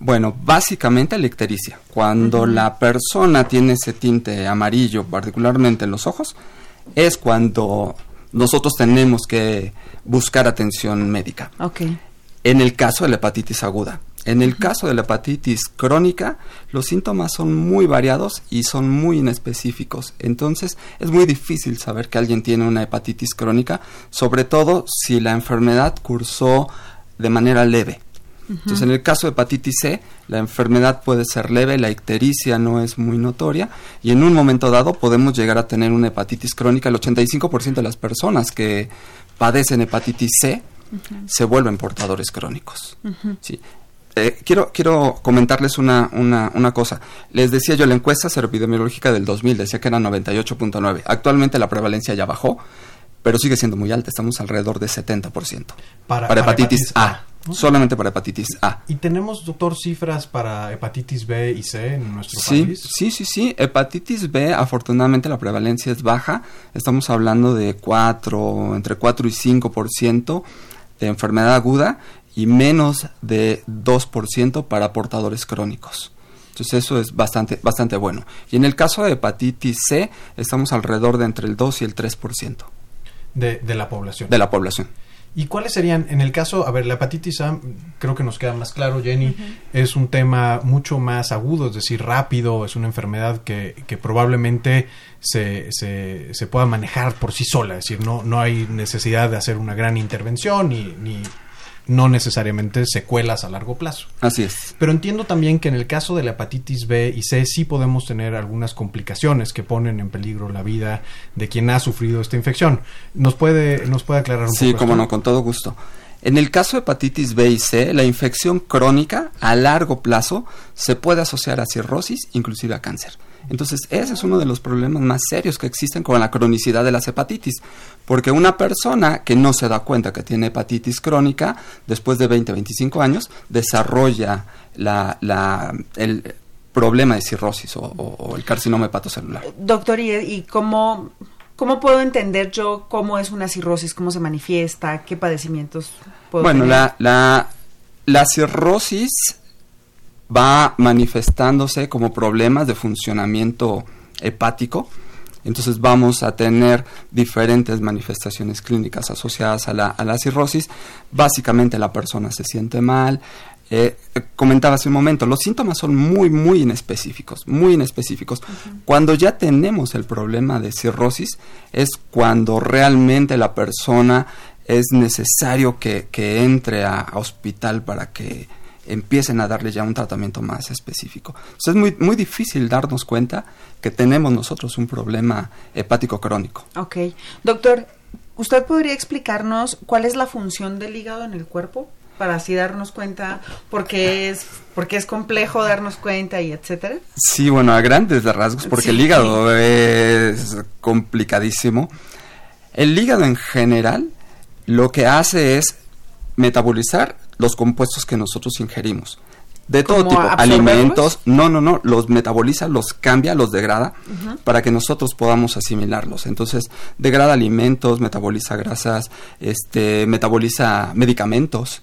Bueno, 0.00 0.34
básicamente 0.44 1.18
la 1.18 1.26
ictericia. 1.26 1.78
Cuando 1.92 2.46
la 2.46 2.78
persona 2.78 3.46
tiene 3.46 3.74
ese 3.74 3.92
tinte 3.92 4.48
amarillo, 4.48 5.04
particularmente 5.04 5.84
en 5.84 5.90
los 5.90 6.06
ojos, 6.06 6.34
es 6.94 7.18
cuando 7.18 7.96
nosotros 8.32 8.72
tenemos 8.78 9.26
que 9.28 9.74
buscar 10.06 10.46
atención 10.46 11.10
médica. 11.10 11.50
Okay. 11.58 11.98
En 12.44 12.62
el 12.62 12.74
caso 12.74 13.04
de 13.04 13.10
la 13.10 13.16
hepatitis 13.16 13.62
aguda, 13.62 14.00
en 14.24 14.42
el 14.42 14.56
caso 14.56 14.86
de 14.86 14.94
la 14.94 15.02
hepatitis 15.02 15.68
crónica, 15.68 16.38
los 16.70 16.86
síntomas 16.86 17.32
son 17.32 17.54
muy 17.54 17.86
variados 17.86 18.42
y 18.50 18.62
son 18.62 18.88
muy 18.88 19.18
inespecíficos. 19.18 20.14
Entonces, 20.18 20.78
es 20.98 21.10
muy 21.10 21.26
difícil 21.26 21.78
saber 21.78 22.08
que 22.08 22.18
alguien 22.18 22.42
tiene 22.42 22.66
una 22.66 22.82
hepatitis 22.82 23.34
crónica, 23.34 23.80
sobre 24.10 24.44
todo 24.44 24.86
si 24.88 25.20
la 25.20 25.32
enfermedad 25.32 25.94
cursó 26.02 26.68
de 27.18 27.30
manera 27.30 27.64
leve. 27.64 28.00
Entonces, 28.48 28.82
en 28.82 28.90
el 28.90 29.02
caso 29.02 29.26
de 29.26 29.32
hepatitis 29.32 29.74
C, 29.80 30.02
la 30.28 30.38
enfermedad 30.38 31.02
puede 31.02 31.24
ser 31.24 31.50
leve, 31.50 31.78
la 31.78 31.90
ictericia 31.90 32.58
no 32.58 32.82
es 32.82 32.98
muy 32.98 33.16
notoria 33.16 33.70
y 34.02 34.10
en 34.10 34.22
un 34.22 34.34
momento 34.34 34.70
dado 34.70 34.92
podemos 34.92 35.34
llegar 35.34 35.56
a 35.56 35.66
tener 35.66 35.92
una 35.92 36.08
hepatitis 36.08 36.54
crónica. 36.54 36.90
El 36.90 36.96
85% 36.96 37.74
de 37.74 37.82
las 37.82 37.96
personas 37.96 38.50
que 38.50 38.90
padecen 39.38 39.80
hepatitis 39.80 40.30
C 40.40 40.62
se 41.26 41.44
vuelven 41.44 41.78
portadores 41.78 42.30
crónicos. 42.30 42.98
¿sí? 43.40 43.58
Eh, 44.16 44.38
quiero, 44.44 44.70
quiero 44.72 45.18
comentarles 45.22 45.78
una, 45.78 46.08
una, 46.12 46.50
una, 46.54 46.72
cosa. 46.72 47.00
Les 47.32 47.50
decía 47.50 47.74
yo, 47.74 47.84
la 47.86 47.94
encuesta 47.94 48.28
seroepidemiológica 48.28 49.12
del 49.12 49.24
2000 49.24 49.58
decía 49.58 49.80
que 49.80 49.88
era 49.88 49.98
98.9. 49.98 51.02
Actualmente 51.04 51.58
la 51.58 51.68
prevalencia 51.68 52.14
ya 52.14 52.24
bajó, 52.24 52.58
pero 53.22 53.38
sigue 53.38 53.56
siendo 53.56 53.76
muy 53.76 53.90
alta. 53.90 54.10
Estamos 54.10 54.40
alrededor 54.40 54.78
de 54.78 54.86
70%. 54.86 55.64
Para, 56.06 56.28
para, 56.28 56.40
hepatitis, 56.42 56.92
A. 56.94 57.24
Solamente 57.50 57.96
para 57.96 58.10
hepatitis 58.10 58.46
A. 58.62 58.82
¿Y 58.86 58.94
tenemos, 58.94 59.44
doctor, 59.44 59.76
cifras 59.76 60.28
para 60.28 60.72
hepatitis 60.72 61.26
B 61.26 61.52
y 61.52 61.62
C 61.64 61.94
en 61.94 62.14
nuestro 62.14 62.40
sí, 62.40 62.62
país? 62.62 62.88
Sí, 62.94 63.10
sí, 63.10 63.24
sí. 63.24 63.54
Hepatitis 63.58 64.30
B, 64.30 64.54
afortunadamente 64.54 65.28
la 65.28 65.38
prevalencia 65.38 65.90
es 65.90 66.02
baja. 66.02 66.42
Estamos 66.72 67.10
hablando 67.10 67.54
de 67.54 67.74
4, 67.74 68.76
entre 68.76 68.94
4 68.94 69.26
y 69.26 69.32
5% 69.32 70.42
de 71.00 71.06
enfermedad 71.08 71.54
aguda 71.54 71.98
y 72.34 72.46
menos 72.46 73.08
de 73.22 73.62
2% 73.66 74.66
para 74.66 74.92
portadores 74.92 75.46
crónicos. 75.46 76.12
Entonces 76.50 76.84
eso 76.84 77.00
es 77.00 77.14
bastante, 77.14 77.58
bastante 77.62 77.96
bueno. 77.96 78.24
Y 78.50 78.56
en 78.56 78.64
el 78.64 78.76
caso 78.76 79.02
de 79.02 79.12
hepatitis 79.12 79.78
C 79.88 80.10
estamos 80.36 80.72
alrededor 80.72 81.18
de 81.18 81.24
entre 81.24 81.48
el 81.48 81.56
2 81.56 81.82
y 81.82 81.84
el 81.84 81.94
3%. 81.94 82.56
De, 83.34 83.58
de 83.58 83.74
la 83.74 83.88
población. 83.88 84.30
De 84.30 84.38
la 84.38 84.50
población. 84.50 84.88
¿Y 85.36 85.46
cuáles 85.46 85.72
serían, 85.72 86.06
en 86.10 86.20
el 86.20 86.30
caso, 86.30 86.64
a 86.64 86.70
ver, 86.70 86.86
la 86.86 86.94
hepatitis 86.94 87.40
A, 87.40 87.58
creo 87.98 88.14
que 88.14 88.22
nos 88.22 88.38
queda 88.38 88.54
más 88.54 88.72
claro, 88.72 89.02
Jenny, 89.02 89.34
es 89.72 89.96
un 89.96 90.06
tema 90.06 90.60
mucho 90.62 91.00
más 91.00 91.32
agudo, 91.32 91.68
es 91.68 91.74
decir, 91.74 92.00
rápido, 92.04 92.64
es 92.64 92.76
una 92.76 92.86
enfermedad 92.86 93.42
que, 93.42 93.74
que 93.88 93.96
probablemente 93.96 94.86
se, 95.18 95.66
se, 95.72 96.32
se, 96.32 96.46
pueda 96.46 96.66
manejar 96.66 97.14
por 97.14 97.32
sí 97.32 97.44
sola, 97.44 97.78
es 97.78 97.84
decir, 97.84 98.06
no, 98.06 98.22
no 98.22 98.38
hay 98.38 98.68
necesidad 98.70 99.28
de 99.28 99.36
hacer 99.36 99.56
una 99.56 99.74
gran 99.74 99.96
intervención 99.96 100.68
ni, 100.68 100.94
ni 101.00 101.20
no 101.86 102.08
necesariamente 102.08 102.84
secuelas 102.86 103.44
a 103.44 103.50
largo 103.50 103.76
plazo. 103.76 104.06
Así 104.20 104.42
es. 104.42 104.74
Pero 104.78 104.92
entiendo 104.92 105.24
también 105.24 105.58
que 105.58 105.68
en 105.68 105.74
el 105.74 105.86
caso 105.86 106.16
de 106.16 106.22
la 106.22 106.32
hepatitis 106.32 106.86
B 106.86 107.12
y 107.14 107.22
C 107.22 107.44
sí 107.46 107.64
podemos 107.64 108.06
tener 108.06 108.34
algunas 108.34 108.74
complicaciones 108.74 109.52
que 109.52 109.62
ponen 109.62 110.00
en 110.00 110.10
peligro 110.10 110.48
la 110.48 110.62
vida 110.62 111.02
de 111.34 111.48
quien 111.48 111.70
ha 111.70 111.80
sufrido 111.80 112.20
esta 112.20 112.36
infección. 112.36 112.80
¿Nos 113.14 113.34
puede, 113.34 113.86
nos 113.86 114.02
puede 114.02 114.20
aclarar 114.20 114.44
un 114.44 114.54
poco? 114.54 114.64
Sí, 114.64 114.74
como 114.74 114.96
no, 114.96 115.08
con 115.08 115.22
todo 115.22 115.40
gusto. 115.40 115.76
En 116.22 116.38
el 116.38 116.50
caso 116.50 116.78
de 116.78 116.80
hepatitis 116.80 117.34
B 117.34 117.50
y 117.50 117.58
C, 117.58 117.92
la 117.92 118.04
infección 118.04 118.58
crónica 118.58 119.30
a 119.40 119.54
largo 119.54 120.00
plazo 120.00 120.46
se 120.72 120.96
puede 120.96 121.20
asociar 121.20 121.60
a 121.60 121.66
cirrosis, 121.66 122.28
inclusive 122.32 122.74
a 122.74 122.80
cáncer. 122.80 123.18
Entonces, 123.48 123.80
ese 123.90 124.14
es 124.14 124.24
uno 124.24 124.38
de 124.38 124.44
los 124.44 124.60
problemas 124.60 125.02
más 125.02 125.22
serios 125.28 125.58
que 125.58 125.66
existen 125.66 126.02
con 126.02 126.18
la 126.18 126.30
cronicidad 126.30 126.84
de 126.84 126.92
las 126.92 127.06
hepatitis, 127.08 127.54
porque 128.04 128.30
una 128.30 128.56
persona 128.56 129.22
que 129.22 129.36
no 129.36 129.52
se 129.52 129.68
da 129.68 129.80
cuenta 129.80 130.12
que 130.12 130.22
tiene 130.22 130.46
hepatitis 130.46 131.00
crónica, 131.00 131.56
después 131.86 132.18
de 132.18 132.26
20, 132.26 132.52
25 132.52 133.02
años, 133.02 133.30
desarrolla 133.48 134.44
la, 134.76 135.18
la, 135.20 135.72
el 135.96 136.34
problema 136.72 137.14
de 137.14 137.22
cirrosis 137.22 137.76
o, 137.76 138.34
el 138.36 138.44
carcinoma 138.44 138.86
hepatocelular. 138.86 139.44
Doctor, 139.58 140.00
¿y, 140.00 140.42
cómo, 140.50 141.10
cómo 141.56 141.80
puedo 141.80 142.00
entender 142.00 142.50
yo 142.50 142.86
cómo 142.88 143.18
es 143.18 143.30
una 143.30 143.48
cirrosis, 143.48 143.94
cómo 143.94 144.10
se 144.10 144.20
manifiesta, 144.20 145.04
qué 145.04 145.16
padecimientos 145.16 145.92
puedo 146.30 146.42
bueno, 146.42 146.64
tener? 146.64 146.76
la, 146.76 146.96
la, 146.98 147.48
la 148.06 148.26
cirrosis 148.26 149.10
va 150.34 150.74
manifestándose 150.78 151.88
como 151.88 152.12
problemas 152.12 152.66
de 152.66 152.74
funcionamiento 152.74 153.84
hepático. 154.20 154.88
Entonces 155.44 155.78
vamos 155.78 156.22
a 156.22 156.34
tener 156.34 156.84
diferentes 157.10 157.80
manifestaciones 157.80 158.62
clínicas 158.62 159.10
asociadas 159.10 159.68
a 159.68 159.74
la, 159.74 159.88
a 159.88 160.04
la 160.04 160.16
cirrosis. 160.16 160.70
Básicamente 161.12 161.78
la 161.78 161.92
persona 161.92 162.32
se 162.32 162.44
siente 162.44 162.80
mal, 162.80 163.20
eh, 163.70 163.96
comentaba 164.36 164.74
hace 164.74 164.88
un 164.88 164.92
momento, 164.92 165.24
los 165.24 165.40
síntomas 165.40 165.78
son 165.78 165.96
muy, 165.96 166.28
muy 166.28 166.62
inespecíficos, 166.62 167.46
muy 167.48 167.74
inespecíficos. 167.74 168.42
Cuando 168.84 169.14
ya 169.14 169.38
tenemos 169.38 169.94
el 169.94 170.04
problema 170.04 170.60
de 170.60 170.70
cirrosis, 170.70 171.38
es 171.72 171.90
cuando 172.10 172.60
realmente 172.60 173.36
la 173.38 173.54
persona 173.54 174.26
es 174.66 174.86
necesario 174.92 175.78
que, 175.78 176.08
entre 176.14 176.84
a, 176.84 177.06
hospital 177.14 177.82
para 177.82 178.12
que 178.12 178.48
empiecen 178.86 179.40
a 179.40 179.48
darle 179.48 179.70
ya 179.70 179.82
un 179.82 179.94
tratamiento 179.94 180.42
más 180.42 180.70
específico. 180.70 181.34
es 181.64 181.74
muy, 181.74 181.96
muy 181.98 182.16
difícil 182.16 182.68
darnos 182.68 183.04
cuenta 183.04 183.44
que 183.80 183.90
tenemos 183.90 184.32
nosotros 184.32 184.78
un 184.78 184.86
problema 184.86 185.50
hepático 185.74 186.20
crónico. 186.20 186.66
Ok. 186.76 186.96
Doctor, 187.42 187.86
¿usted 188.36 188.64
podría 188.64 188.92
explicarnos 188.92 189.78
cuál 189.86 190.04
es 190.04 190.16
la 190.16 190.26
función 190.26 190.78
del 190.78 190.96
hígado 190.96 191.24
en 191.24 191.34
el 191.34 191.46
cuerpo? 191.46 191.88
para 192.18 192.36
así 192.36 192.54
darnos 192.54 192.92
cuenta 192.92 193.40
porque 193.70 194.30
es 194.30 194.46
porque 194.74 194.96
es 194.96 195.06
complejo 195.06 195.64
darnos 195.64 195.96
cuenta 195.96 196.40
y 196.40 196.52
etcétera 196.52 196.96
sí 197.16 197.50
bueno 197.50 197.72
a 197.72 197.80
grandes 197.80 198.24
rasgos 198.24 198.66
porque 198.66 198.90
el 198.90 199.00
hígado 199.00 199.54
es 199.56 200.56
complicadísimo 200.80 201.88
el 202.72 202.96
hígado 202.96 203.24
en 203.24 203.36
general 203.36 204.10
lo 204.66 204.92
que 204.92 205.06
hace 205.06 205.58
es 205.58 205.76
metabolizar 206.36 207.16
los 207.38 207.56
compuestos 207.56 208.06
que 208.06 208.16
nosotros 208.16 208.60
ingerimos 208.60 209.18
de 209.68 209.82
todo 209.82 210.06
tipo, 210.06 210.20
alimentos, 210.20 211.20
no, 211.24 211.48
no, 211.48 211.60
no, 211.60 211.80
los 211.84 212.08
metaboliza, 212.08 212.68
los 212.68 212.92
cambia, 212.92 213.34
los 213.34 213.50
degrada 213.50 213.94
para 214.44 214.62
que 214.62 214.70
nosotros 214.70 215.14
podamos 215.14 215.56
asimilarlos. 215.56 216.26
Entonces, 216.26 216.70
degrada 216.98 217.32
alimentos, 217.32 218.00
metaboliza 218.00 218.56
grasas, 218.56 219.10
este, 219.40 220.06
metaboliza 220.06 220.92
medicamentos. 220.94 221.82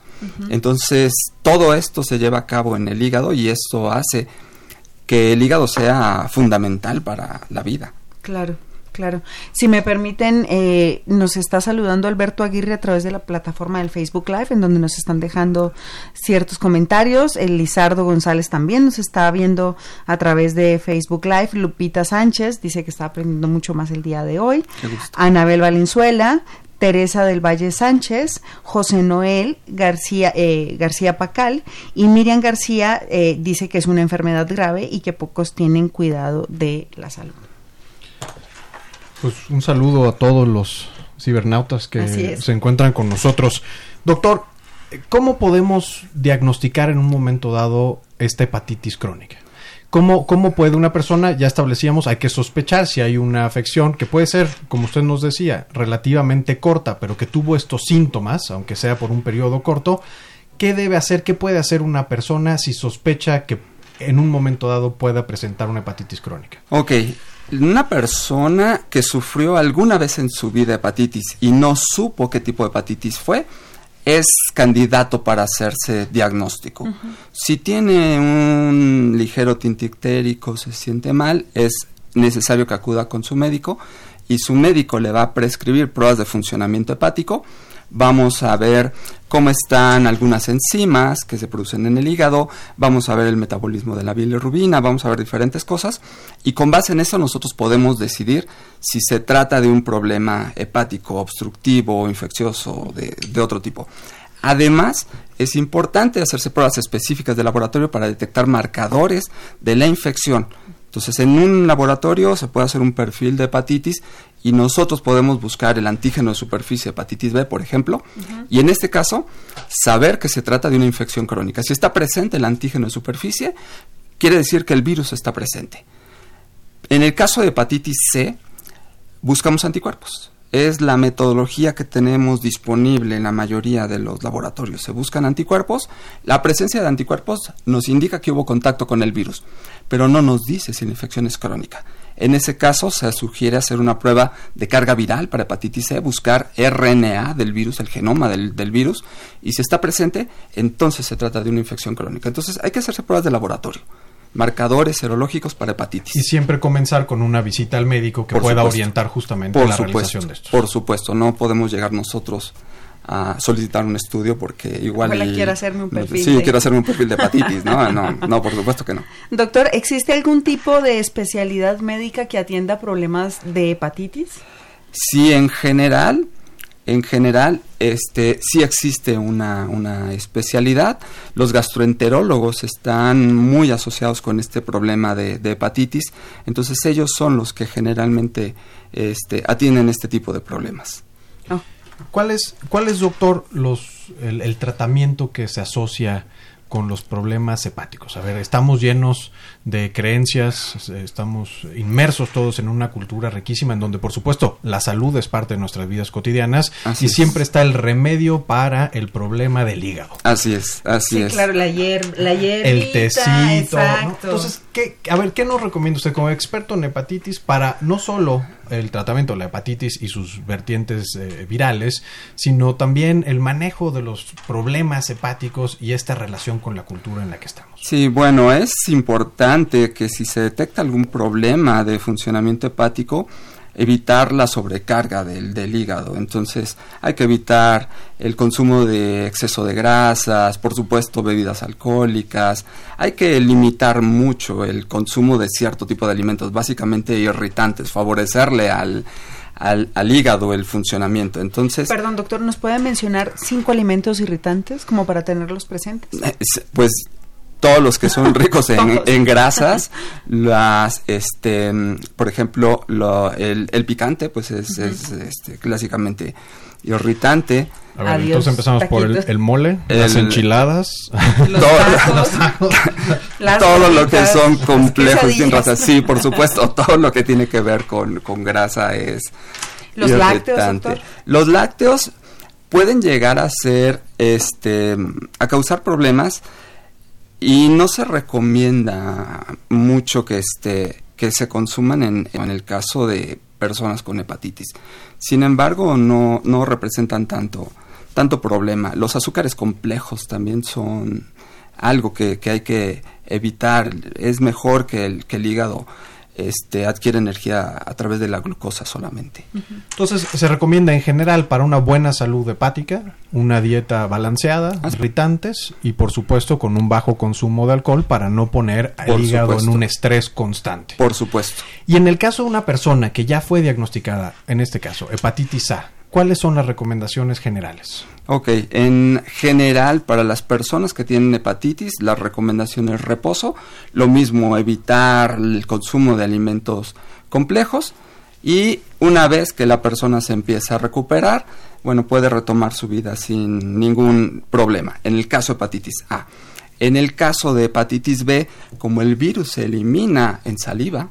Entonces, 0.50 1.12
todo 1.42 1.74
esto 1.74 2.04
se 2.04 2.20
lleva 2.20 2.40
a 2.40 2.46
cabo 2.46 2.76
en 2.76 2.88
el 2.88 3.02
hígado 3.02 3.34
y 3.34 3.50
esto 3.50 3.92
hace 3.92 4.28
que 5.08 5.34
el 5.34 5.42
hígado 5.42 5.68
sea 5.68 6.30
fundamental 6.32 7.02
para 7.02 7.42
la 7.50 7.64
vida. 7.64 7.94
Claro. 8.22 8.56
Claro. 8.92 9.22
Si 9.54 9.68
me 9.68 9.82
permiten, 9.82 10.46
eh, 10.50 11.02
nos 11.06 11.38
está 11.38 11.62
saludando 11.62 12.08
Alberto 12.08 12.44
Aguirre 12.44 12.74
a 12.74 12.82
través 12.82 13.04
de 13.04 13.12
la 13.12 13.20
plataforma 13.20 13.80
del 13.80 13.90
Facebook 13.90 14.28
Live, 14.28 14.48
en 14.50 14.62
donde 14.62 14.80
nos 14.80 14.98
están 14.98 15.20
dejando 15.20 15.74
ciertos 16.14 16.58
comentarios. 16.58 17.38
El 17.38 17.58
Lizardo 17.58 18.04
González 18.04 18.50
también 18.50 18.86
nos 18.86 19.00
está 19.00 19.32
viendo 19.32 19.78
a 20.06 20.18
través 20.18 20.56
de 20.56 20.78
Facebook 20.78 21.26
Live. 21.26 21.50
Lupita 21.54 22.04
Sánchez 22.04 22.62
dice 22.62 22.84
que 22.84 22.92
está 22.92 23.06
aprendiendo 23.06 23.48
mucho 23.48 23.74
más 23.74 23.92
el 23.92 24.02
día 24.02 24.26
de 24.26 24.40
hoy. 24.40 24.66
Anabel 25.16 25.62
Valenzuela, 25.62 26.44
Teresa 26.82 27.26
del 27.26 27.46
Valle 27.46 27.72
Sánchez, 27.72 28.42
José 28.64 29.04
Noel 29.04 29.60
García, 29.68 30.34
eh, 30.36 30.76
García 30.80 31.18
Pacal 31.18 31.64
y 31.94 32.08
Miriam 32.08 32.42
García 32.42 33.02
eh, 33.08 33.38
dice 33.40 33.70
que 33.70 33.78
es 33.78 33.86
una 33.86 34.02
enfermedad 34.02 34.48
grave 34.50 34.90
y 34.92 35.02
que 35.02 35.14
pocos 35.14 35.54
tienen 35.54 35.90
cuidado 35.90 36.46
de 36.50 36.88
la 36.96 37.12
salud. 37.12 37.34
Pues 39.22 39.36
un 39.50 39.62
saludo 39.62 40.10
a 40.10 40.14
todos 40.14 40.48
los 40.48 40.90
cibernautas 41.20 41.88
que 41.88 42.38
se 42.38 42.52
encuentran 42.52 42.92
con 42.94 43.08
nosotros. 43.08 43.62
Doctor, 44.04 44.46
¿cómo 45.10 45.38
podemos 45.38 46.04
diagnosticar 46.14 46.90
en 46.90 46.98
un 46.98 47.06
momento 47.06 47.52
dado 47.52 48.02
esta 48.18 48.44
hepatitis 48.44 48.98
crónica? 48.98 49.38
¿Cómo, 49.92 50.26
¿Cómo 50.26 50.56
puede 50.56 50.78
una 50.78 50.94
persona, 50.94 51.32
ya 51.34 51.48
establecíamos, 51.48 52.08
hay 52.08 52.16
que 52.16 52.30
sospechar 52.30 52.88
si 52.88 53.02
hay 53.02 53.18
una 53.18 53.46
afección 53.46 53.94
que 53.94 54.06
puede 54.06 54.26
ser, 54.26 54.48
como 54.70 54.86
usted 54.86 55.02
nos 55.02 55.22
decía, 55.22 55.68
relativamente 55.74 56.60
corta, 56.60 56.98
pero 56.98 57.18
que 57.18 57.26
tuvo 57.26 57.58
estos 57.58 57.82
síntomas, 57.84 58.52
aunque 58.52 58.78
sea 58.78 58.98
por 58.98 59.12
un 59.12 59.22
periodo 59.22 59.62
corto, 59.64 60.02
¿qué 60.58 60.74
debe 60.74 60.96
hacer, 60.96 61.24
qué 61.24 61.34
puede 61.34 61.58
hacer 61.58 61.82
una 61.82 62.08
persona 62.08 62.58
si 62.58 62.72
sospecha 62.72 63.46
que 63.46 63.60
en 64.00 64.18
un 64.18 64.30
momento 64.30 64.70
dado 64.70 64.96
pueda 64.96 65.28
presentar 65.28 65.70
una 65.70 65.82
hepatitis 65.82 66.22
crónica? 66.22 66.60
Ok, 66.70 66.94
una 67.52 67.90
persona 67.90 68.82
que 68.90 69.04
sufrió 69.04 69.58
alguna 69.58 69.98
vez 69.98 70.20
en 70.20 70.30
su 70.30 70.52
vida 70.52 70.76
hepatitis 70.76 71.38
y 71.42 71.52
no 71.52 71.76
supo 71.76 72.30
qué 72.30 72.40
tipo 72.40 72.64
de 72.64 72.70
hepatitis 72.70 73.20
fue, 73.20 73.46
es 74.06 74.26
candidato 74.54 75.24
para 75.24 75.44
hacerse 75.44 76.08
diagnóstico. 76.08 76.88
Si 77.32 77.58
tiene 77.58 78.20
un 78.20 79.16
ligero 79.18 79.58
tintictérico, 79.58 80.58
se 80.58 80.72
siente 80.72 81.14
mal, 81.14 81.46
es 81.54 81.88
necesario 82.14 82.66
que 82.66 82.74
acuda 82.74 83.08
con 83.08 83.24
su 83.24 83.36
médico 83.36 83.78
y 84.28 84.40
su 84.40 84.54
médico 84.54 85.00
le 85.00 85.12
va 85.12 85.22
a 85.22 85.34
prescribir 85.34 85.92
pruebas 85.92 86.18
de 86.18 86.26
funcionamiento 86.26 86.94
hepático 86.94 87.44
vamos 87.92 88.42
a 88.42 88.56
ver 88.58 88.94
cómo 89.28 89.50
están 89.50 90.08
algunas 90.08 90.50
enzimas 90.50 91.24
que 91.24 91.38
se 91.38 91.48
producen 91.48 91.86
en 91.86 91.98
el 91.98 92.08
hígado, 92.08 92.50
vamos 92.76 93.08
a 93.08 93.16
ver 93.16 93.28
el 93.28 93.38
metabolismo 93.38 93.96
de 93.96 94.04
la 94.04 94.14
bilirrubina, 94.14 94.82
vamos 94.82 95.06
a 95.06 95.10
ver 95.10 95.20
diferentes 95.20 95.64
cosas 95.64 96.02
y 96.44 96.54
con 96.54 96.72
base 96.72 96.94
en 96.94 97.00
eso 97.00 97.18
nosotros 97.18 97.54
podemos 97.54 97.98
decidir 97.98 98.48
si 98.80 99.00
se 99.02 99.20
trata 99.20 99.62
de 99.62 99.68
un 99.68 99.84
problema 99.84 100.52
hepático, 100.56 101.16
obstructivo, 101.16 102.10
infeccioso, 102.10 102.92
de, 102.96 103.16
de 103.30 103.42
otro 103.42 103.62
tipo. 103.62 103.88
Además, 104.42 105.06
es 105.38 105.56
importante 105.56 106.22
hacerse 106.22 106.50
pruebas 106.50 106.78
específicas 106.78 107.36
de 107.38 107.44
laboratorio 107.44 107.92
para 107.92 108.08
detectar 108.08 108.48
marcadores 108.48 109.26
de 109.60 109.76
la 109.76 109.86
infección. 109.86 110.48
Entonces, 110.92 111.20
en 111.20 111.30
un 111.30 111.68
laboratorio 111.68 112.36
se 112.36 112.50
puede 112.50 112.66
hacer 112.66 112.82
un 112.82 112.92
perfil 112.92 113.38
de 113.38 113.46
hepatitis 113.46 114.04
y 114.44 114.52
nosotros 114.52 115.02
podemos 115.02 115.40
buscar 115.40 115.78
el 115.78 115.88
antígeno 115.88 116.32
de 116.32 116.36
superficie 116.36 116.90
hepatitis 116.90 117.34
B, 117.34 117.46
por 117.46 117.62
ejemplo, 117.62 118.04
y 118.50 118.60
en 118.60 118.70
este 118.70 118.90
caso 118.90 119.28
saber 119.68 120.20
que 120.20 120.30
se 120.30 120.42
trata 120.42 120.70
de 120.70 120.78
una 120.78 120.86
infección 120.86 121.28
crónica. 121.28 121.62
Si 121.64 121.74
está 121.74 121.94
presente 121.94 122.38
el 122.38 122.46
antígeno 122.46 122.88
de 122.88 122.92
superficie, 122.92 123.54
quiere 124.18 124.38
decir 124.38 124.66
que 124.66 124.74
el 124.74 124.82
virus 124.82 125.14
está 125.14 125.32
presente. 125.32 125.86
En 126.90 127.04
el 127.04 127.14
caso 127.14 127.42
de 127.42 127.48
hepatitis 127.48 127.98
C, 128.12 128.38
buscamos 129.22 129.64
anticuerpos. 129.64 130.32
Es 130.52 130.82
la 130.82 130.98
metodología 130.98 131.74
que 131.74 131.86
tenemos 131.86 132.42
disponible 132.42 133.16
en 133.16 133.24
la 133.24 133.32
mayoría 133.32 133.88
de 133.88 134.00
los 134.00 134.22
laboratorios. 134.22 134.82
Se 134.82 134.92
buscan 134.92 135.24
anticuerpos. 135.24 135.90
La 136.26 136.42
presencia 136.42 136.82
de 136.82 136.88
anticuerpos 136.88 137.54
nos 137.66 137.88
indica 137.88 138.20
que 138.20 138.32
hubo 138.32 138.46
contacto 138.46 138.86
con 138.86 139.02
el 139.02 139.14
virus, 139.14 139.44
pero 139.88 140.10
no 140.10 140.22
nos 140.22 140.42
dice 140.42 140.74
si 140.74 140.84
la 140.84 140.92
infección 140.92 141.26
es 141.28 141.38
crónica. 141.38 141.86
En 142.22 142.36
ese 142.36 142.56
caso, 142.56 142.92
se 142.92 143.12
sugiere 143.12 143.58
hacer 143.58 143.80
una 143.80 143.98
prueba 143.98 144.34
de 144.54 144.68
carga 144.68 144.94
viral 144.94 145.28
para 145.28 145.44
hepatitis 145.44 145.88
C, 145.88 146.00
buscar 146.00 146.52
RNA 146.56 147.34
del 147.34 147.52
virus, 147.52 147.80
el 147.80 147.88
genoma 147.88 148.30
del, 148.30 148.72
virus, 148.72 149.04
y 149.42 149.54
si 149.54 149.64
está 149.64 149.82
presente, 149.82 150.28
entonces 150.54 151.04
se 151.04 151.16
trata 151.16 151.42
de 151.42 151.50
una 151.50 151.60
infección 151.60 151.96
crónica. 151.96 152.30
Entonces, 152.30 152.60
hay 152.64 152.70
que 152.70 152.78
hacerse 152.78 153.02
pruebas 153.02 153.26
de 153.26 153.32
laboratorio 153.32 153.82
marcadores 154.34 154.96
serológicos 154.96 155.56
para 155.56 155.74
hepatitis. 155.74 156.16
Y 156.16 156.24
siempre 156.24 156.58
comenzar 156.58 157.06
con 157.06 157.22
una 157.22 157.42
visita 157.42 157.78
al 157.78 157.86
médico 157.86 158.26
que 158.26 158.40
pueda 158.40 158.64
orientar 158.64 159.08
justamente 159.08 159.60
la 159.60 159.76
realización 159.76 160.28
de 160.28 160.34
estos. 160.36 160.52
Por 160.52 160.70
supuesto, 160.70 161.14
no 161.14 161.36
podemos 161.36 161.70
llegar 161.70 161.92
nosotros 161.92 162.54
a 163.04 163.40
solicitar 163.40 163.86
un 163.86 163.96
estudio 163.96 164.38
porque 164.38 164.80
igual... 164.82 165.12
quiero 165.34 165.52
hacerme 165.52 165.84
un 165.84 165.90
perfil. 165.90 166.24
Sí, 166.24 166.40
quiero 166.44 166.60
hacerme 166.60 166.78
un 166.80 166.84
perfil 166.84 167.10
de 167.10 167.16
hepatitis, 167.16 167.66
¿no? 167.66 167.92
No, 167.92 168.12
no, 168.12 168.42
por 168.42 168.54
supuesto 168.54 168.86
que 168.86 168.94
no. 168.94 169.04
Doctor, 169.32 169.70
¿existe 169.74 170.14
algún 170.14 170.44
tipo 170.44 170.82
de 170.82 171.00
especialidad 171.00 171.80
médica 171.80 172.26
que 172.26 172.38
atienda 172.38 172.80
problemas 172.80 173.40
de 173.44 173.72
hepatitis? 173.72 174.30
Sí, 174.92 175.34
en 175.34 175.50
general, 175.50 176.28
en 176.86 177.04
general, 177.04 177.62
este, 177.80 178.40
sí 178.42 178.62
existe 178.62 179.18
una, 179.18 179.68
una 179.70 180.14
especialidad. 180.14 181.00
Los 181.36 181.54
gastroenterólogos 181.54 182.64
están 182.64 183.36
muy 183.36 183.72
asociados 183.72 184.22
con 184.22 184.40
este 184.40 184.62
problema 184.62 185.16
de, 185.16 185.40
hepatitis, 185.44 186.12
entonces 186.46 186.78
ellos 186.86 187.12
son 187.16 187.38
los 187.38 187.54
que 187.54 187.66
generalmente 187.66 188.56
este, 188.92 189.44
atienden 189.48 189.90
este 189.90 190.08
tipo 190.08 190.34
de 190.34 190.42
problemas. 190.42 191.04
Oh. 191.50 191.62
¿Cuál 192.12 192.32
es, 192.32 192.56
cuál 192.70 192.88
es 192.88 193.00
doctor, 193.00 193.46
los, 193.52 194.12
el, 194.22 194.56
tratamiento 194.58 195.32
que 195.32 195.48
se 195.48 195.62
asocia 195.62 196.26
con 196.68 196.88
los 196.88 197.02
problemas 197.02 197.66
hepáticos? 197.66 198.18
A 198.18 198.22
ver, 198.22 198.38
estamos 198.38 198.82
llenos 198.82 199.32
de 199.66 199.92
creencias, 199.92 200.90
estamos 200.90 201.68
inmersos 201.76 202.30
todos 202.30 202.60
en 202.60 202.70
una 202.70 202.92
cultura 202.92 203.30
riquísima 203.30 203.74
en 203.74 203.80
donde, 203.80 204.00
por 204.00 204.12
supuesto, 204.12 204.58
la 204.64 204.80
salud 204.80 205.16
es 205.18 205.28
parte 205.28 205.54
de 205.54 205.60
nuestras 205.60 205.88
vidas 205.88 206.12
cotidianas 206.12 206.72
y 207.00 207.10
siempre 207.10 207.44
está 207.44 207.62
el 207.62 207.74
remedio 207.74 208.46
para 208.46 208.88
el 208.94 209.10
problema 209.10 209.66
del 209.66 209.84
hígado. 209.84 210.16
Así 210.24 210.54
es, 210.54 210.82
así 210.86 211.18
sí, 211.18 211.22
es. 211.22 211.34
claro, 211.34 211.54
la, 211.54 211.68
hier 211.68 212.18
la 212.18 212.32
El 212.32 212.92
tecito. 212.92 213.78
Entonces, 214.04 214.62
¿qué, 214.72 214.98
a 215.10 215.16
ver, 215.16 215.34
¿qué 215.34 215.46
nos 215.46 215.62
recomienda 215.62 215.98
usted 215.98 216.14
como 216.14 216.30
experto 216.30 216.76
en 216.76 216.84
hepatitis 216.84 217.40
para 217.40 217.78
no 217.82 218.00
solo 218.00 218.46
el 218.70 218.92
tratamiento 218.92 219.34
de 219.34 219.40
la 219.40 219.46
hepatitis 219.46 220.02
y 220.02 220.08
sus 220.08 220.46
vertientes 220.46 221.16
eh, 221.20 221.46
virales, 221.48 222.04
sino 222.36 222.76
también 222.76 223.24
el 223.28 223.40
manejo 223.40 223.92
de 223.92 224.02
los 224.02 224.34
problemas 224.48 225.10
hepáticos 225.10 225.78
y 225.80 225.92
esta 225.94 226.16
relación 226.16 226.60
con 226.60 226.76
la 226.76 226.84
cultura 226.84 227.24
en 227.24 227.30
la 227.30 227.40
que 227.40 227.46
estamos. 227.46 227.80
Sí, 227.82 228.08
bueno, 228.08 228.52
es 228.52 228.72
importante 228.88 229.94
que 229.94 230.10
si 230.10 230.26
se 230.26 230.40
detecta 230.40 230.82
algún 230.82 231.06
problema 231.06 231.84
de 231.84 232.00
funcionamiento 232.00 232.68
hepático, 232.68 233.28
evitar 233.74 234.32
la 234.32 234.48
sobrecarga 234.48 235.24
del, 235.24 235.54
del, 235.54 235.76
hígado. 235.76 236.16
Entonces 236.18 236.78
hay 237.02 237.14
que 237.14 237.24
evitar 237.24 237.90
el 238.20 238.36
consumo 238.36 238.86
de 238.86 239.26
exceso 239.26 239.64
de 239.66 239.74
grasas, 239.74 240.58
por 240.58 240.74
supuesto 240.74 241.24
bebidas 241.24 241.64
alcohólicas. 241.64 242.66
Hay 242.98 243.14
que 243.14 243.40
limitar 243.40 244.02
mucho 244.02 244.66
el 244.66 244.88
consumo 244.88 245.38
de 245.38 245.48
cierto 245.50 245.86
tipo 245.86 246.06
de 246.06 246.14
alimentos, 246.14 246.52
básicamente 246.52 247.18
irritantes, 247.18 247.92
favorecerle 247.92 248.70
al, 248.70 249.06
al, 249.56 249.90
al, 249.94 250.12
hígado 250.12 250.54
el 250.54 250.66
funcionamiento. 250.66 251.40
Entonces, 251.40 251.88
perdón, 251.88 252.16
doctor, 252.16 252.42
¿nos 252.42 252.58
puede 252.58 252.80
mencionar 252.80 253.34
cinco 253.36 253.72
alimentos 253.72 254.20
irritantes 254.20 254.86
como 254.86 255.06
para 255.06 255.24
tenerlos 255.24 255.66
presentes? 255.66 256.20
Pues 256.74 256.92
todos 257.62 257.80
los 257.82 257.98
que 257.98 258.10
son 258.10 258.36
ricos 258.36 258.70
en, 258.70 259.02
en, 259.06 259.24
grasas, 259.24 259.92
las, 260.28 261.04
este, 261.08 261.72
por 262.18 262.28
ejemplo, 262.28 262.84
lo, 262.88 263.32
el, 263.32 263.70
el, 263.72 263.86
picante, 263.86 264.28
pues 264.28 264.52
es, 264.52 264.78
uh 264.78 264.82
-huh. 264.82 264.90
es 264.90 265.12
este, 265.12 265.58
clásicamente 265.58 266.36
irritante. 266.84 267.70
A 267.98 268.04
ver, 268.04 268.14
Adiós, 268.14 268.28
entonces 268.28 268.48
empezamos 268.54 268.84
por 268.86 269.04
el, 269.04 269.24
el 269.28 269.38
mole, 269.38 269.80
el, 269.90 270.00
las 270.00 270.16
enchiladas, 270.16 271.12
los 271.48 271.62
tacos, 271.62 272.30
tacos, 273.40 273.60
todo 273.60 273.90
lo 273.90 274.08
que 274.08 274.26
son 274.26 274.58
complejos 274.58 275.34
sin 275.34 275.50
grasa. 275.50 275.76
Sí, 275.76 276.02
por 276.02 276.22
supuesto, 276.22 276.70
todo 276.76 276.98
lo 276.98 277.12
que 277.12 277.24
tiene 277.24 277.48
que 277.48 277.62
ver 277.62 277.86
con, 277.86 278.20
con 278.22 278.44
grasa 278.44 278.96
es 278.96 279.22
los 279.96 280.10
irritante. 280.10 280.56
lácteos. 280.56 281.00
Los 281.26 281.48
lácteos 281.48 282.12
pueden 282.70 283.02
llegar 283.02 283.38
a 283.38 283.50
ser, 283.50 284.02
este, 284.18 284.96
a 285.40 285.48
causar 285.48 285.84
problemas 285.84 286.42
y 287.42 287.68
no 287.70 287.88
se 287.88 288.06
recomienda 288.06 289.46
mucho 289.68 290.24
que 290.24 290.38
este 290.38 291.04
que 291.18 291.32
se 291.32 291.48
consuman 291.48 292.02
en, 292.02 292.30
en, 292.34 292.50
el 292.50 292.64
caso 292.64 293.06
de 293.06 293.40
personas 293.60 294.02
con 294.02 294.20
hepatitis. 294.20 294.70
Sin 295.20 295.44
embargo, 295.44 295.96
no, 295.96 296.42
no 296.44 296.66
representan 296.66 297.28
tanto, 297.28 297.72
tanto 298.16 298.42
problema. 298.42 298.96
Los 298.96 299.16
azúcares 299.16 299.54
complejos 299.54 300.28
también 300.28 300.64
son 300.64 301.28
algo 301.78 302.12
que, 302.12 302.40
que 302.40 302.50
hay 302.50 302.62
que 302.62 303.04
evitar. 303.28 303.94
Es 304.16 304.42
mejor 304.42 304.88
que 304.88 305.06
el, 305.06 305.26
que 305.26 305.36
el 305.36 305.46
hígado 305.46 305.86
este, 306.36 306.86
adquiere 306.86 307.18
energía 307.18 307.78
a 307.86 307.94
través 307.96 308.20
de 308.20 308.28
la 308.28 308.40
glucosa 308.40 308.86
solamente. 308.86 309.46
Entonces, 309.92 310.28
se 310.34 310.48
recomienda 310.48 310.94
en 310.94 311.02
general 311.02 311.48
para 311.48 311.64
una 311.64 311.78
buena 311.78 312.14
salud 312.14 312.48
hepática 312.50 313.16
una 313.34 313.62
dieta 313.62 314.08
balanceada, 314.08 314.80
ah, 314.84 314.90
irritantes 314.92 315.74
y 315.84 315.94
por 315.94 316.12
supuesto 316.12 316.60
con 316.60 316.78
un 316.78 316.90
bajo 316.90 317.16
consumo 317.16 317.66
de 317.68 317.74
alcohol 317.74 318.04
para 318.04 318.30
no 318.30 318.52
poner 318.52 318.94
al 318.98 319.20
hígado 319.22 319.48
supuesto. 319.48 319.70
en 319.70 319.76
un 319.76 319.84
estrés 319.84 320.30
constante. 320.30 320.96
Por 320.98 321.14
supuesto. 321.14 321.64
Y 321.88 321.96
en 321.96 322.08
el 322.08 322.18
caso 322.18 322.44
de 322.44 322.50
una 322.50 322.66
persona 322.66 323.14
que 323.14 323.26
ya 323.26 323.42
fue 323.42 323.62
diagnosticada, 323.62 324.34
en 324.48 324.62
este 324.62 324.80
caso, 324.80 325.10
hepatitis 325.12 325.72
A, 325.72 325.92
¿cuáles 326.12 326.38
son 326.38 326.54
las 326.54 326.68
recomendaciones 326.68 327.40
generales? 327.40 328.06
Ok, 328.28 328.50
en 328.70 329.24
general 329.26 330.02
para 330.02 330.24
las 330.24 330.44
personas 330.44 330.94
que 330.94 331.04
tienen 331.04 331.34
hepatitis, 331.34 332.02
la 332.02 332.14
recomendación 332.14 332.90
es 332.90 333.02
reposo, 333.02 333.56
lo 333.94 334.08
mismo 334.08 334.58
evitar 334.58 335.38
el 335.40 335.66
consumo 335.66 336.16
de 336.16 336.26
alimentos 336.26 336.96
complejos 337.30 337.94
y 338.44 338.82
una 339.00 339.28
vez 339.28 339.54
que 339.54 339.66
la 339.66 339.82
persona 339.82 340.22
se 340.22 340.34
empieza 340.34 340.76
a 340.76 340.78
recuperar, 340.78 341.46
bueno, 341.84 342.06
puede 342.06 342.30
retomar 342.30 342.74
su 342.74 342.88
vida 342.88 343.16
sin 343.16 343.80
ningún 343.80 344.44
problema. 344.50 345.00
En 345.04 345.16
el 345.16 345.28
caso 345.28 345.54
de 345.54 345.58
hepatitis 345.58 346.06
A. 346.10 346.28
En 346.80 346.98
el 346.98 347.16
caso 347.16 347.54
de 347.54 347.66
hepatitis 347.66 348.26
B, 348.26 348.48
como 348.78 349.02
el 349.02 349.16
virus 349.16 349.52
se 349.52 349.66
elimina 349.66 350.42
en 350.46 350.58
saliva, 350.58 351.10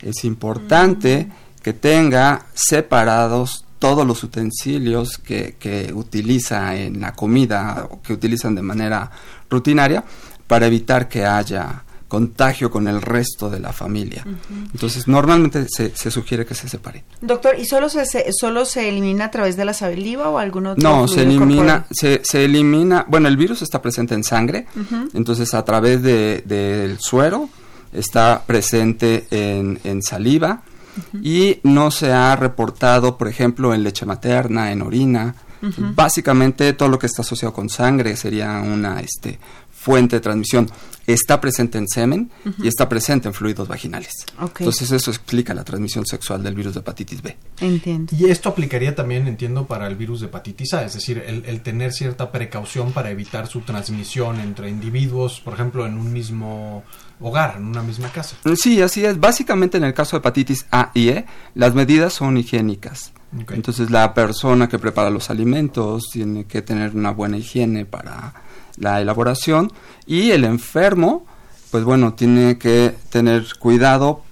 es 0.00 0.24
importante 0.24 1.26
mm. 1.28 1.62
que 1.62 1.72
tenga 1.72 2.46
separados 2.54 3.64
todos 3.78 4.06
los 4.06 4.22
utensilios 4.22 5.18
que, 5.18 5.56
que, 5.58 5.92
utiliza 5.92 6.76
en 6.76 7.00
la 7.00 7.12
comida 7.12 7.86
o 7.90 8.02
que 8.02 8.12
utilizan 8.12 8.54
de 8.54 8.62
manera 8.62 9.10
rutinaria 9.48 10.04
para 10.46 10.66
evitar 10.66 11.08
que 11.08 11.24
haya 11.24 11.84
contagio 12.08 12.70
con 12.70 12.88
el 12.88 13.02
resto 13.02 13.50
de 13.50 13.60
la 13.60 13.72
familia. 13.72 14.24
Uh 14.26 14.30
-huh. 14.30 14.70
Entonces, 14.72 15.06
normalmente 15.06 15.66
se, 15.68 15.94
se, 15.94 16.10
sugiere 16.10 16.46
que 16.46 16.54
se 16.54 16.68
separe. 16.68 17.04
Doctor, 17.20 17.56
¿y 17.58 17.66
solo 17.66 17.90
se, 17.90 18.06
se, 18.06 18.32
solo 18.32 18.64
se 18.64 18.88
elimina 18.88 19.26
a 19.26 19.30
través 19.30 19.56
de 19.56 19.66
la 19.66 19.74
saliva 19.74 20.30
o 20.30 20.38
algún 20.38 20.66
otro 20.68 20.82
No, 20.82 21.06
se 21.06 21.22
elimina, 21.22 21.84
se, 21.90 22.22
se, 22.24 22.46
elimina, 22.46 23.04
bueno, 23.08 23.28
el 23.28 23.36
virus 23.36 23.60
está 23.60 23.82
presente 23.82 24.14
en 24.14 24.24
sangre, 24.24 24.66
uh 24.74 24.80
-huh. 24.80 25.10
entonces 25.14 25.52
a 25.52 25.64
través 25.64 26.02
del 26.02 26.42
de, 26.46 26.96
suero 26.98 27.50
está 27.92 28.42
presente 28.46 29.26
en, 29.30 29.78
en 29.84 30.02
saliva, 30.02 30.62
Uh 30.98 31.18
-huh. 31.18 31.20
y 31.26 31.60
no 31.62 31.90
se 31.90 32.12
ha 32.12 32.34
reportado, 32.36 33.16
por 33.16 33.28
ejemplo, 33.28 33.72
en 33.72 33.82
leche 33.82 34.04
materna, 34.06 34.72
en 34.72 34.82
orina. 34.82 35.34
Uh 35.62 35.66
-huh. 35.66 35.94
Básicamente 35.94 36.72
todo 36.72 36.88
lo 36.88 36.98
que 36.98 37.06
está 37.06 37.22
asociado 37.22 37.52
con 37.52 37.68
sangre 37.68 38.16
sería 38.16 38.60
una 38.60 39.00
este, 39.00 39.38
fuente 39.88 40.16
de 40.16 40.20
transmisión. 40.20 40.70
Está 41.06 41.40
presente 41.40 41.78
en 41.78 41.88
semen 41.88 42.30
uh 42.44 42.50
-huh. 42.50 42.64
y 42.64 42.68
está 42.68 42.86
presente 42.86 43.26
en 43.28 43.32
fluidos 43.32 43.66
vaginales. 43.66 44.12
Okay. 44.38 44.66
Entonces 44.66 44.90
eso 44.92 45.10
explica 45.10 45.54
la 45.54 45.64
transmisión 45.64 46.04
sexual 46.04 46.42
del 46.42 46.54
virus 46.54 46.74
de 46.74 46.80
hepatitis 46.80 47.22
B. 47.22 47.34
Entiendo. 47.60 48.14
Y 48.14 48.26
esto 48.26 48.50
aplicaría 48.50 48.94
también, 48.94 49.26
entiendo, 49.26 49.66
para 49.66 49.86
el 49.86 49.96
virus 49.96 50.20
de 50.20 50.26
hepatitis 50.26 50.74
A, 50.74 50.84
es 50.84 50.92
decir, 50.92 51.24
el, 51.26 51.46
el 51.46 51.62
tener 51.62 51.94
cierta 51.94 52.30
precaución 52.30 52.92
para 52.92 53.10
evitar 53.10 53.46
su 53.46 53.62
transmisión 53.62 54.40
entre 54.40 54.68
individuos, 54.68 55.40
por 55.40 55.54
ejemplo, 55.54 55.86
en 55.86 55.96
un 55.96 56.12
mismo 56.12 56.84
hogar, 57.20 57.56
en 57.56 57.64
una 57.64 57.82
misma 57.82 58.12
casa. 58.12 58.36
Sí, 58.56 58.82
así 58.82 59.06
es. 59.06 59.18
Básicamente 59.18 59.78
en 59.78 59.84
el 59.84 59.94
caso 59.94 60.16
de 60.16 60.18
hepatitis 60.18 60.66
A 60.70 60.90
y 60.92 61.08
E, 61.08 61.24
las 61.54 61.74
medidas 61.74 62.12
son 62.12 62.36
higiénicas. 62.36 63.12
Okay. 63.42 63.56
Entonces 63.56 63.90
la 63.90 64.12
persona 64.12 64.68
que 64.68 64.78
prepara 64.78 65.08
los 65.08 65.30
alimentos 65.30 66.04
tiene 66.12 66.44
que 66.44 66.60
tener 66.60 66.94
una 66.94 67.12
buena 67.12 67.38
higiene 67.38 67.86
para 67.86 68.34
la 68.80 69.00
elaboración 69.00 69.72
y 70.06 70.30
el 70.30 70.44
enfermo, 70.44 71.26
pues 71.70 71.84
bueno, 71.84 72.14
tiene 72.14 72.58
que 72.58 72.94
tener 73.10 73.46
cuidado 73.58 74.22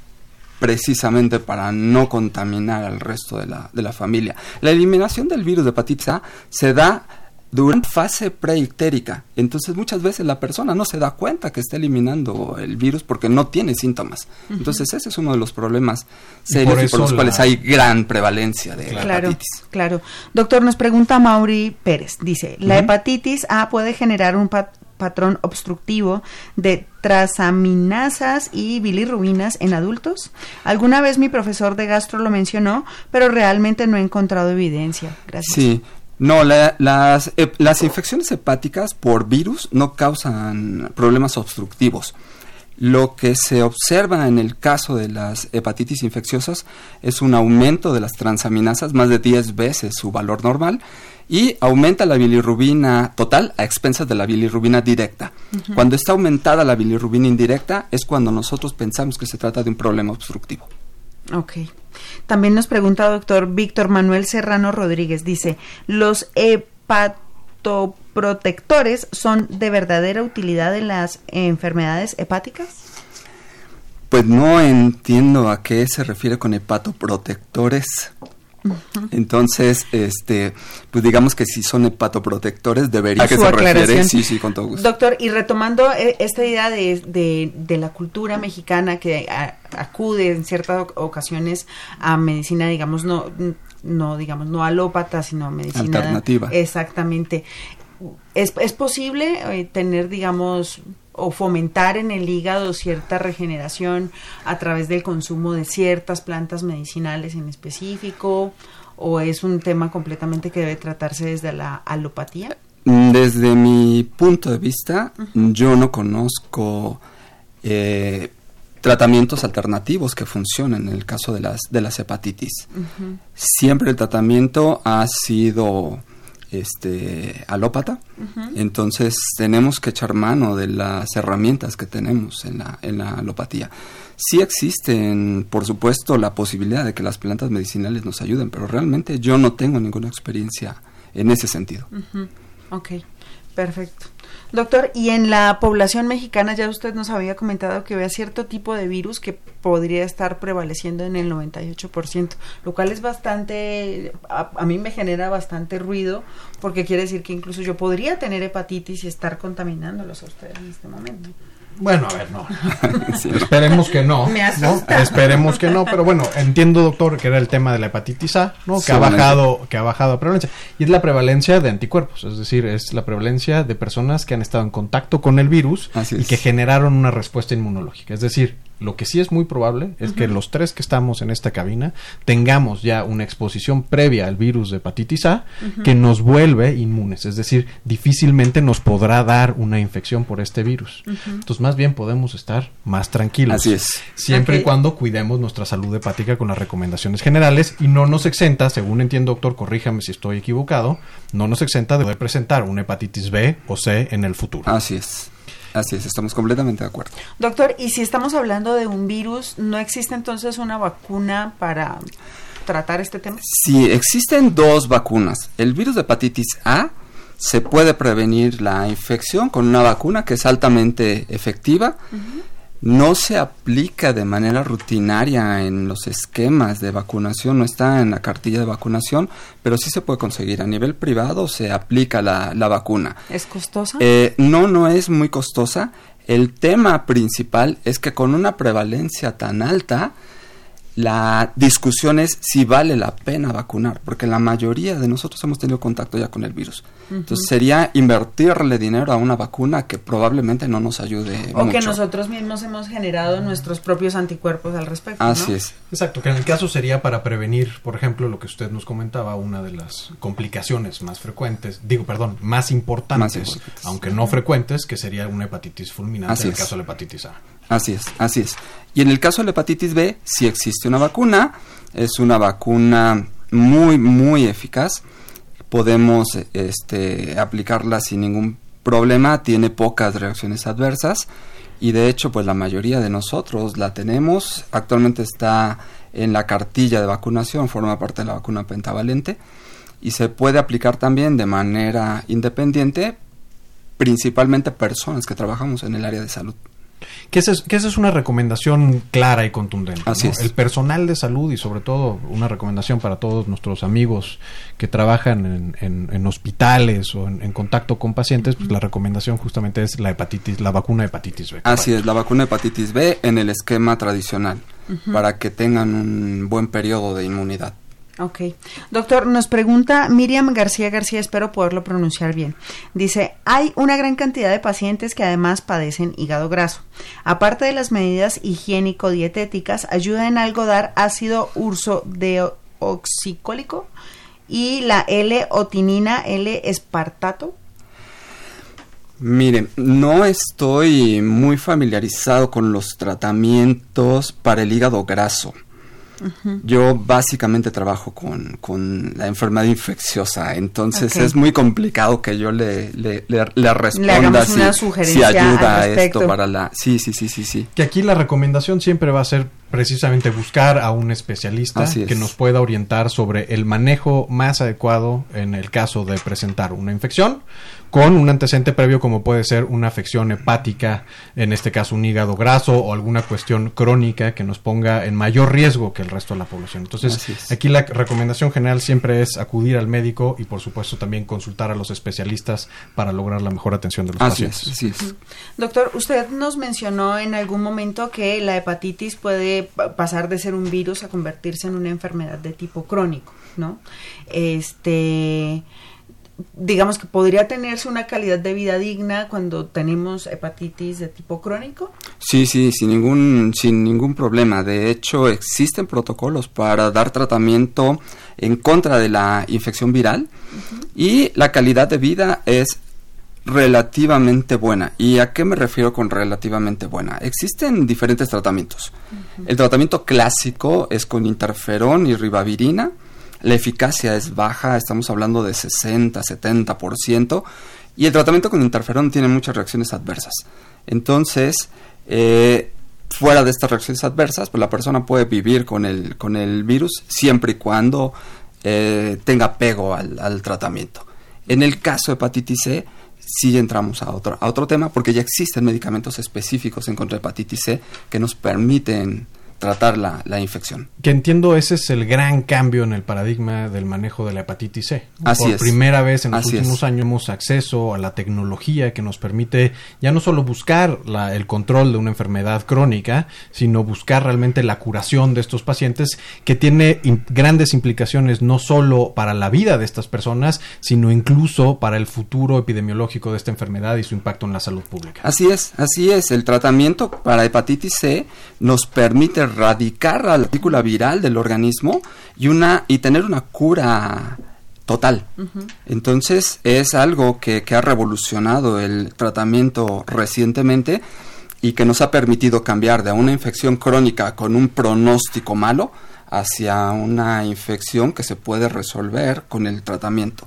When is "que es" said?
220.25-220.47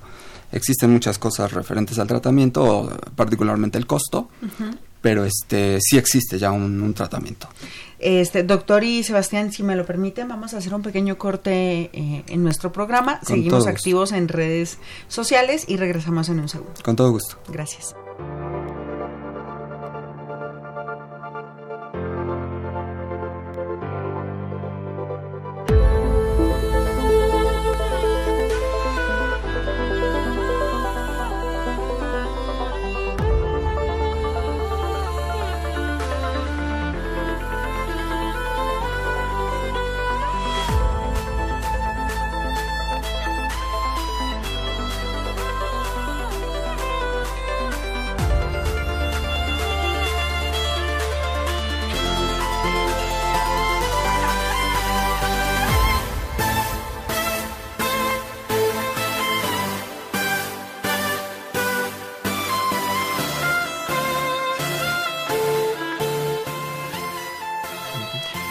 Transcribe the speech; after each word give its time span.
Existen 0.52 0.92
muchas 0.92 1.20
cosas 1.20 1.52
referentes 1.52 2.00
al 2.00 2.08
tratamiento, 2.08 2.98
particularmente 3.16 3.78
el 3.78 3.86
costo, 3.86 4.30
pero 5.02 5.24
este 5.26 5.80
sí 5.82 5.98
existe 5.98 6.40
ya 6.40 6.52
un, 6.52 6.82
un 6.82 6.94
tratamiento. 6.94 7.48
Este, 8.00 8.44
doctor 8.44 8.84
y 8.84 9.04
Sebastián, 9.04 9.52
si 9.52 9.64
me 9.64 9.76
lo 9.76 9.86
permiten, 9.86 10.28
vamos 10.28 10.54
a 10.54 10.58
hacer 10.58 10.74
un 10.74 10.82
pequeño 10.82 11.18
corte 11.18 11.90
eh, 11.92 12.24
en 12.28 12.44
nuestro 12.44 12.72
programa. 12.72 13.20
Con 13.20 13.36
Seguimos 13.36 13.68
activos 13.68 14.12
en 14.12 14.28
redes 14.28 14.78
sociales 15.08 15.66
y 15.68 15.78
regresamos 15.78 16.30
en 16.30 16.40
un 16.40 16.50
segundo. 16.50 16.74
Con 16.84 16.96
todo 16.96 17.12
gusto. 17.12 17.38
Gracias. 17.50 17.96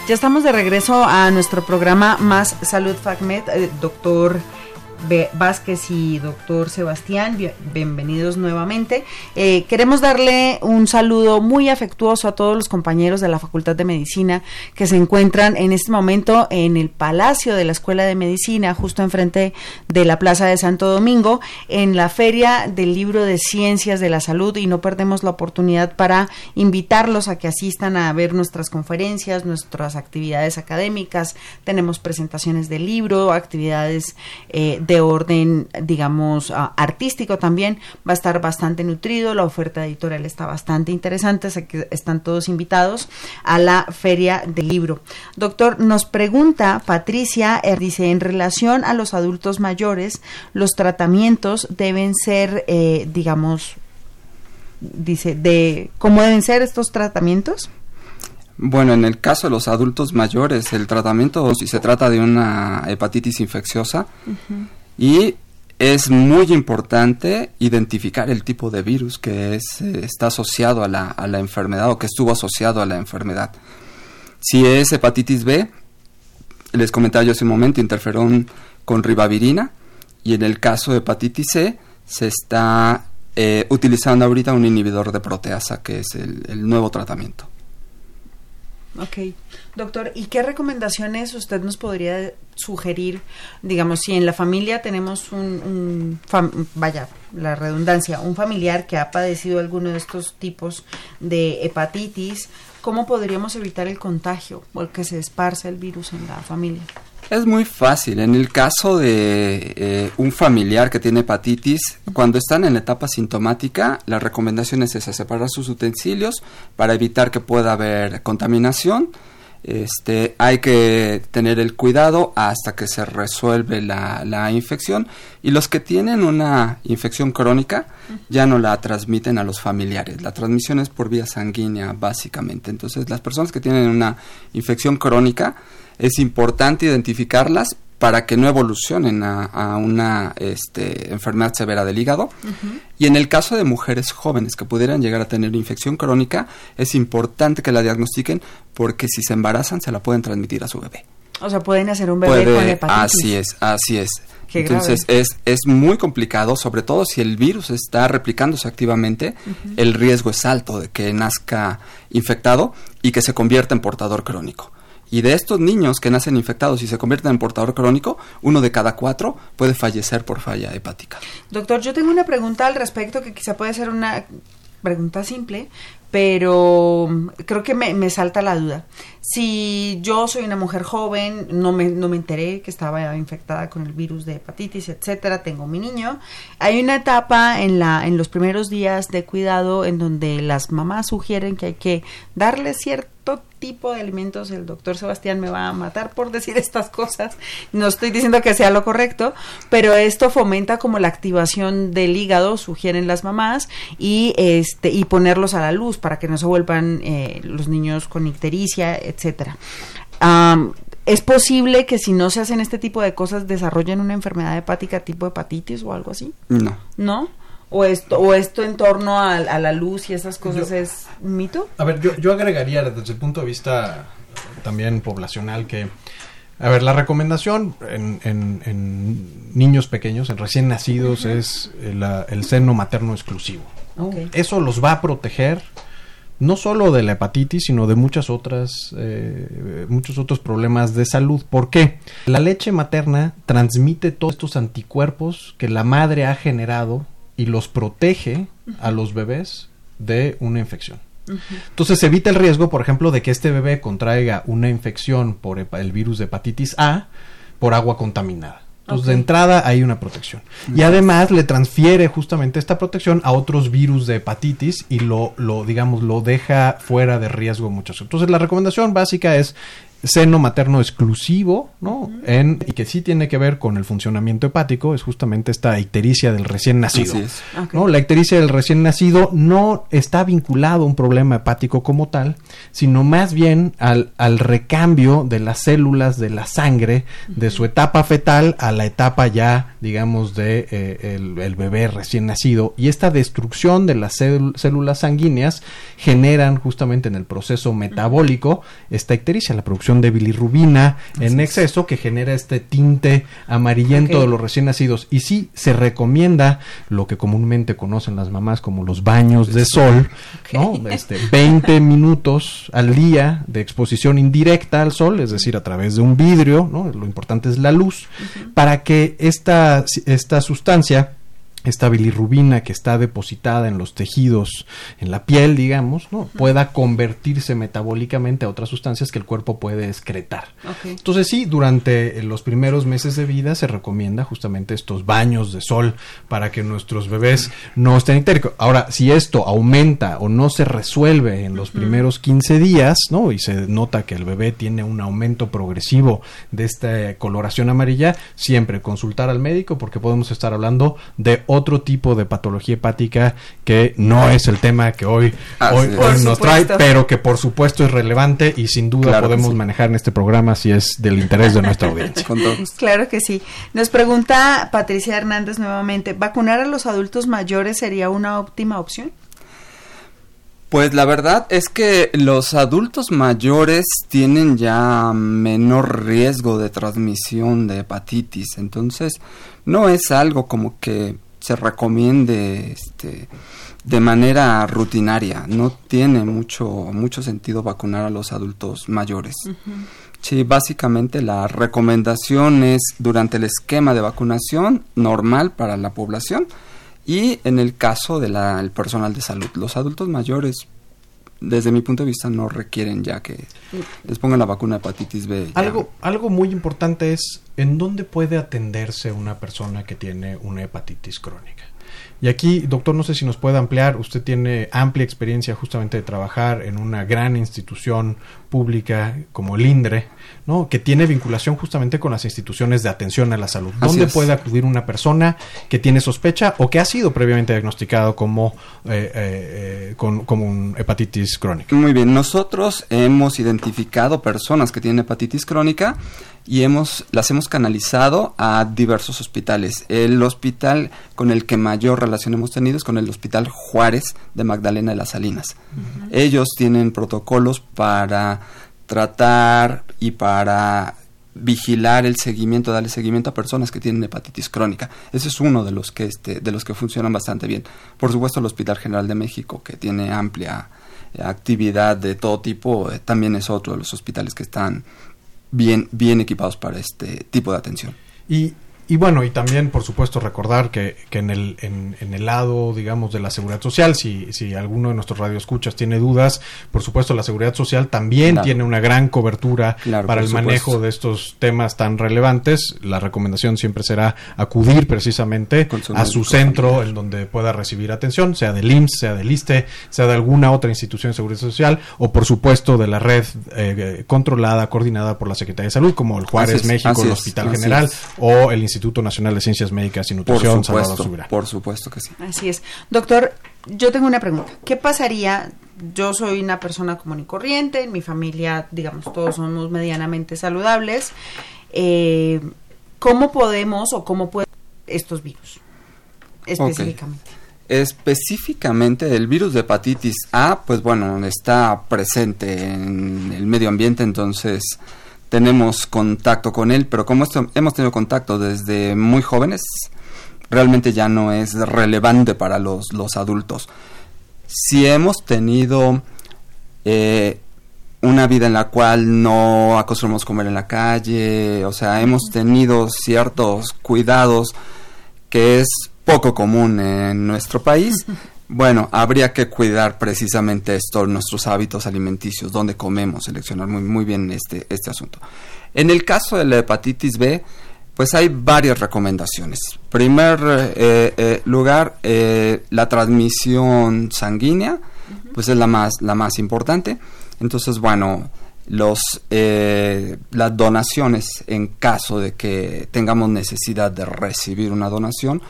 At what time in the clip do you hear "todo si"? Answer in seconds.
156.82-157.20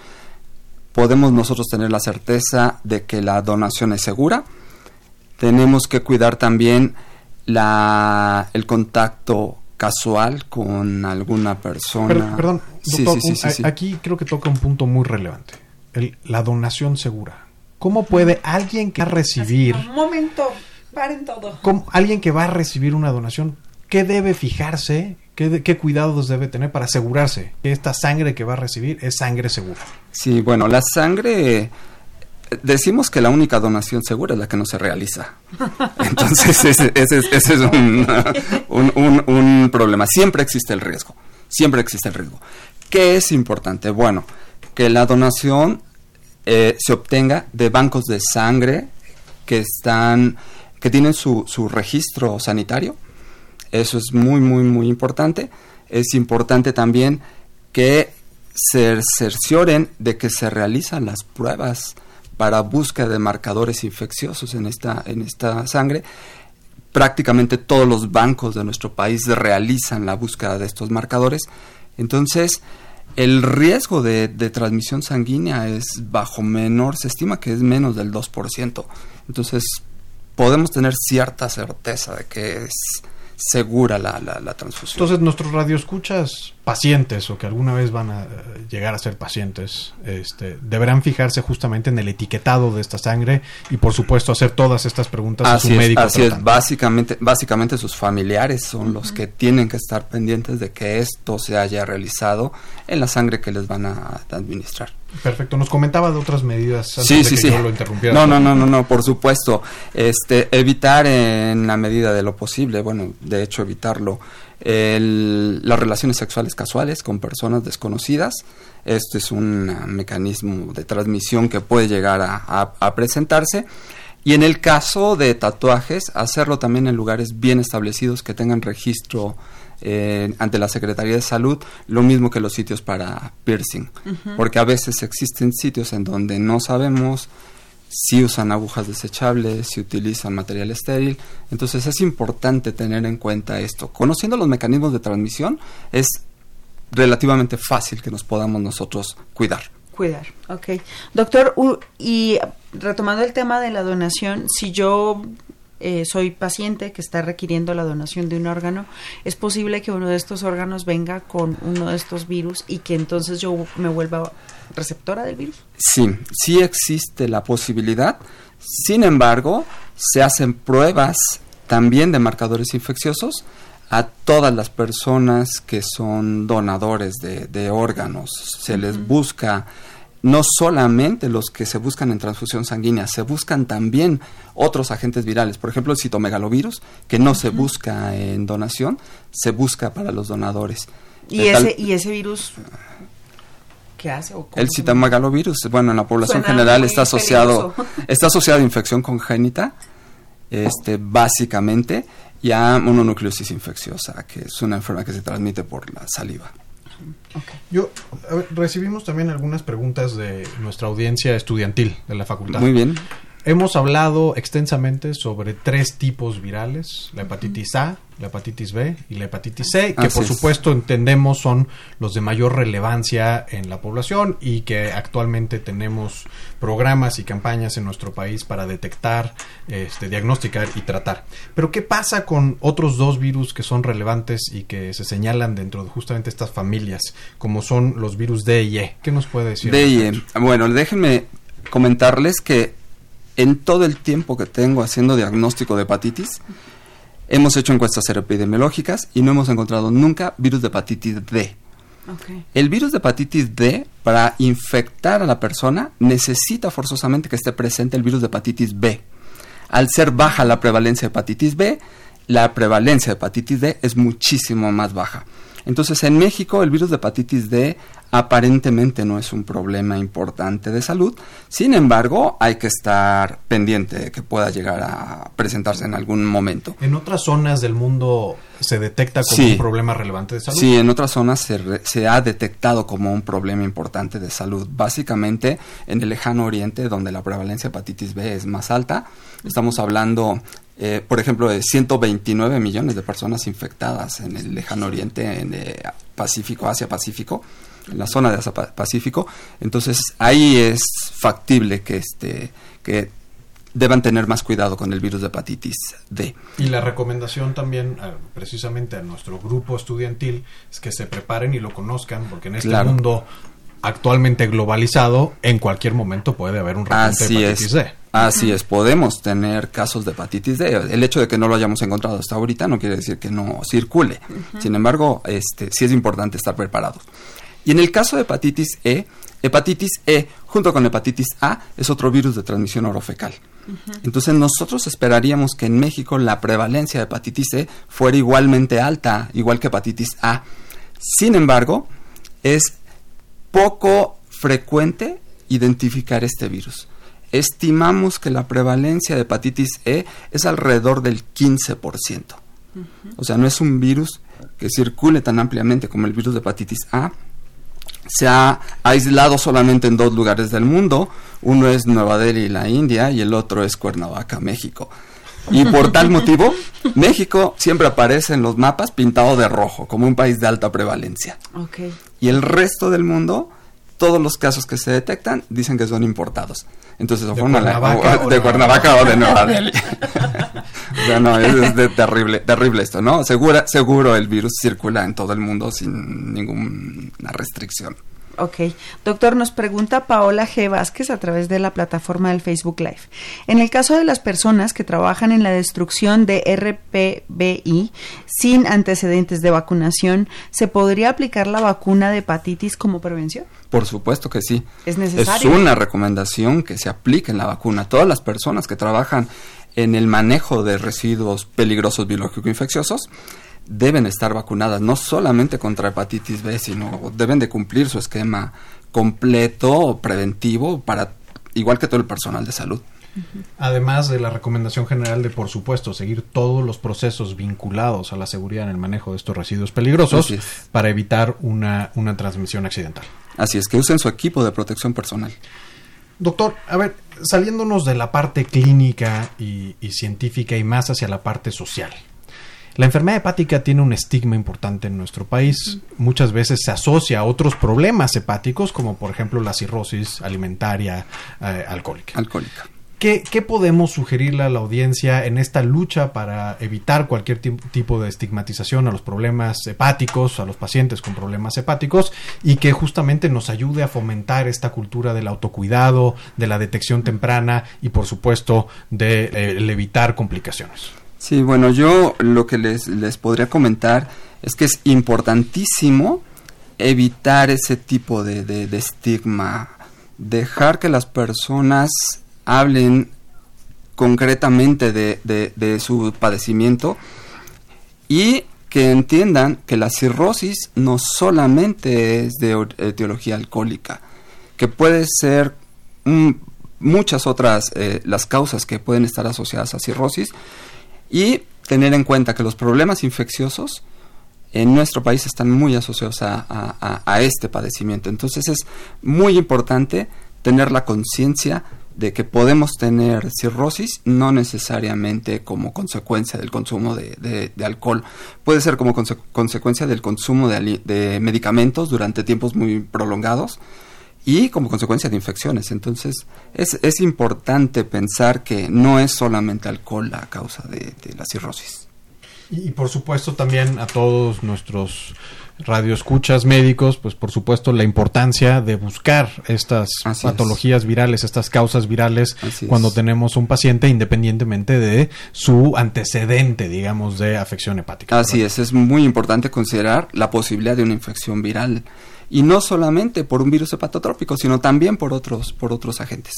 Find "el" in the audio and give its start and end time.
8.53-8.67, 40.73-40.81, 42.09-42.15, 73.17-73.43, 91.99-92.09, 124.43-124.61, 153.25-153.33, 185.93-185.99, 194.55-194.69, 243.85-243.97, 252.53-252.69, 257.97-258.03, 266.63-266.71, 286.01-286.09, 294.37-294.55, 304.93-305.01, 320.91-321.05, 327.79-327.93, 356.07-356.13, 363.21-363.35, 372.29-372.43, 384.17-384.27, 385.33-385.39, 393.59-393.71, 409.95-410.07, 422.01-422.07, 428.71-428.77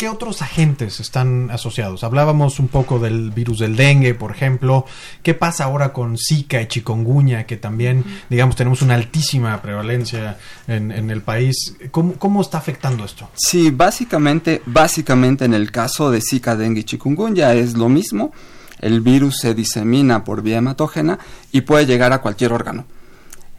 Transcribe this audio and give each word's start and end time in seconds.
¿Qué 0.00 0.08
otros 0.08 0.40
agentes 0.40 0.98
están 0.98 1.50
asociados? 1.50 2.04
Hablábamos 2.04 2.58
un 2.58 2.68
poco 2.68 2.98
del 2.98 3.32
virus 3.32 3.58
del 3.58 3.76
dengue, 3.76 4.14
por 4.14 4.30
ejemplo. 4.30 4.86
¿Qué 5.22 5.34
pasa 5.34 5.64
ahora 5.64 5.92
con 5.92 6.16
Zika 6.16 6.62
y 6.62 6.68
chikungunya, 6.68 7.44
que 7.44 7.58
también, 7.58 8.02
digamos, 8.30 8.56
tenemos 8.56 8.80
una 8.80 8.94
altísima 8.94 9.60
prevalencia 9.60 10.38
en, 10.66 11.10
el 11.10 11.20
país? 11.20 11.76
¿Cómo, 11.90 12.40
está 12.40 12.56
afectando 12.56 13.04
esto? 13.04 13.28
Sí, 13.34 13.70
básicamente, 13.70 14.62
básicamente 14.64 15.44
en 15.44 15.52
el 15.52 15.70
caso 15.70 16.10
de 16.10 16.22
Zika, 16.22 16.56
dengue 16.56 16.80
y 16.80 16.84
chikungunya 16.84 17.52
es 17.52 17.74
lo 17.74 17.90
mismo. 17.90 18.32
El 18.78 19.02
virus 19.02 19.40
se 19.40 19.52
disemina 19.52 20.24
por 20.24 20.40
vía 20.40 20.56
hematógena 20.56 21.18
y 21.52 21.60
puede 21.60 21.84
llegar 21.84 22.14
a 22.14 22.22
cualquier 22.22 22.54
órgano 22.54 22.86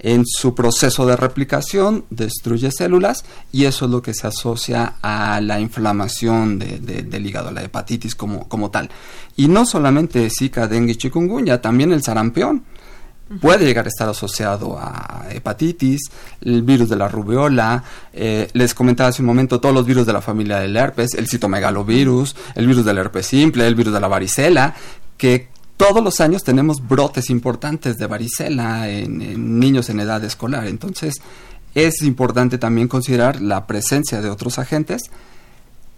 en 0.01 0.25
su 0.25 0.55
proceso 0.55 1.05
de 1.05 1.15
replicación 1.15 2.05
destruye 2.09 2.71
células 2.71 3.23
y 3.51 3.65
eso 3.65 3.85
es 3.85 3.91
lo 3.91 4.01
que 4.01 4.13
se 4.13 4.27
asocia 4.27 4.95
a 5.01 5.39
la 5.41 5.59
inflamación 5.59 6.57
del 6.59 7.25
hígado, 7.25 7.51
la 7.51 7.63
hepatitis 7.63 8.15
como, 8.15 8.47
como 8.49 8.71
tal. 8.71 8.89
Y 9.37 9.47
no 9.47 9.65
solamente 9.65 10.29
Zika, 10.29 10.67
dengue 10.67 10.93
y 10.93 10.95
chikungunya, 10.95 11.61
también 11.61 11.91
el 11.93 12.01
sarampión 12.01 12.63
puede 13.39 13.65
llegar 13.65 13.85
a 13.85 13.89
estar 13.89 14.09
asociado 14.09 14.77
a 14.77 15.27
hepatitis, 15.29 16.01
el 16.41 16.63
virus 16.63 16.89
de 16.89 16.97
la 16.97 17.07
rubeola, 17.07 17.83
eh, 18.11 18.49
les 18.53 18.73
comentaba 18.73 19.09
hace 19.09 19.21
un 19.21 19.27
momento 19.27 19.61
todos 19.61 19.73
los 19.73 19.85
virus 19.85 20.05
de 20.05 20.13
la 20.13 20.21
familia 20.21 20.59
del 20.59 20.75
herpes, 20.75 21.13
el 21.13 21.27
citomegalovirus, 21.27 22.35
el 22.55 22.67
virus 22.67 22.83
del 22.83 22.97
herpes 22.97 23.27
simple, 23.27 23.67
el 23.67 23.75
virus 23.75 23.93
de 23.93 23.99
la 24.01 24.07
varicela, 24.07 24.75
que 25.15 25.50
todos 25.81 26.03
los 26.03 26.21
años 26.21 26.43
tenemos 26.43 26.87
brotes 26.87 27.31
importantes 27.31 27.97
de 27.97 28.05
varicela 28.05 28.87
en, 28.87 29.59
niños 29.59 29.89
en 29.89 29.99
edad 29.99 30.23
escolar. 30.23 30.67
Entonces, 30.67 31.15
es 31.73 32.03
importante 32.03 32.59
también 32.59 32.87
considerar 32.87 33.41
la 33.41 33.65
presencia 33.65 34.21
de 34.21 34.29
otros 34.29 34.59
agentes 34.59 35.01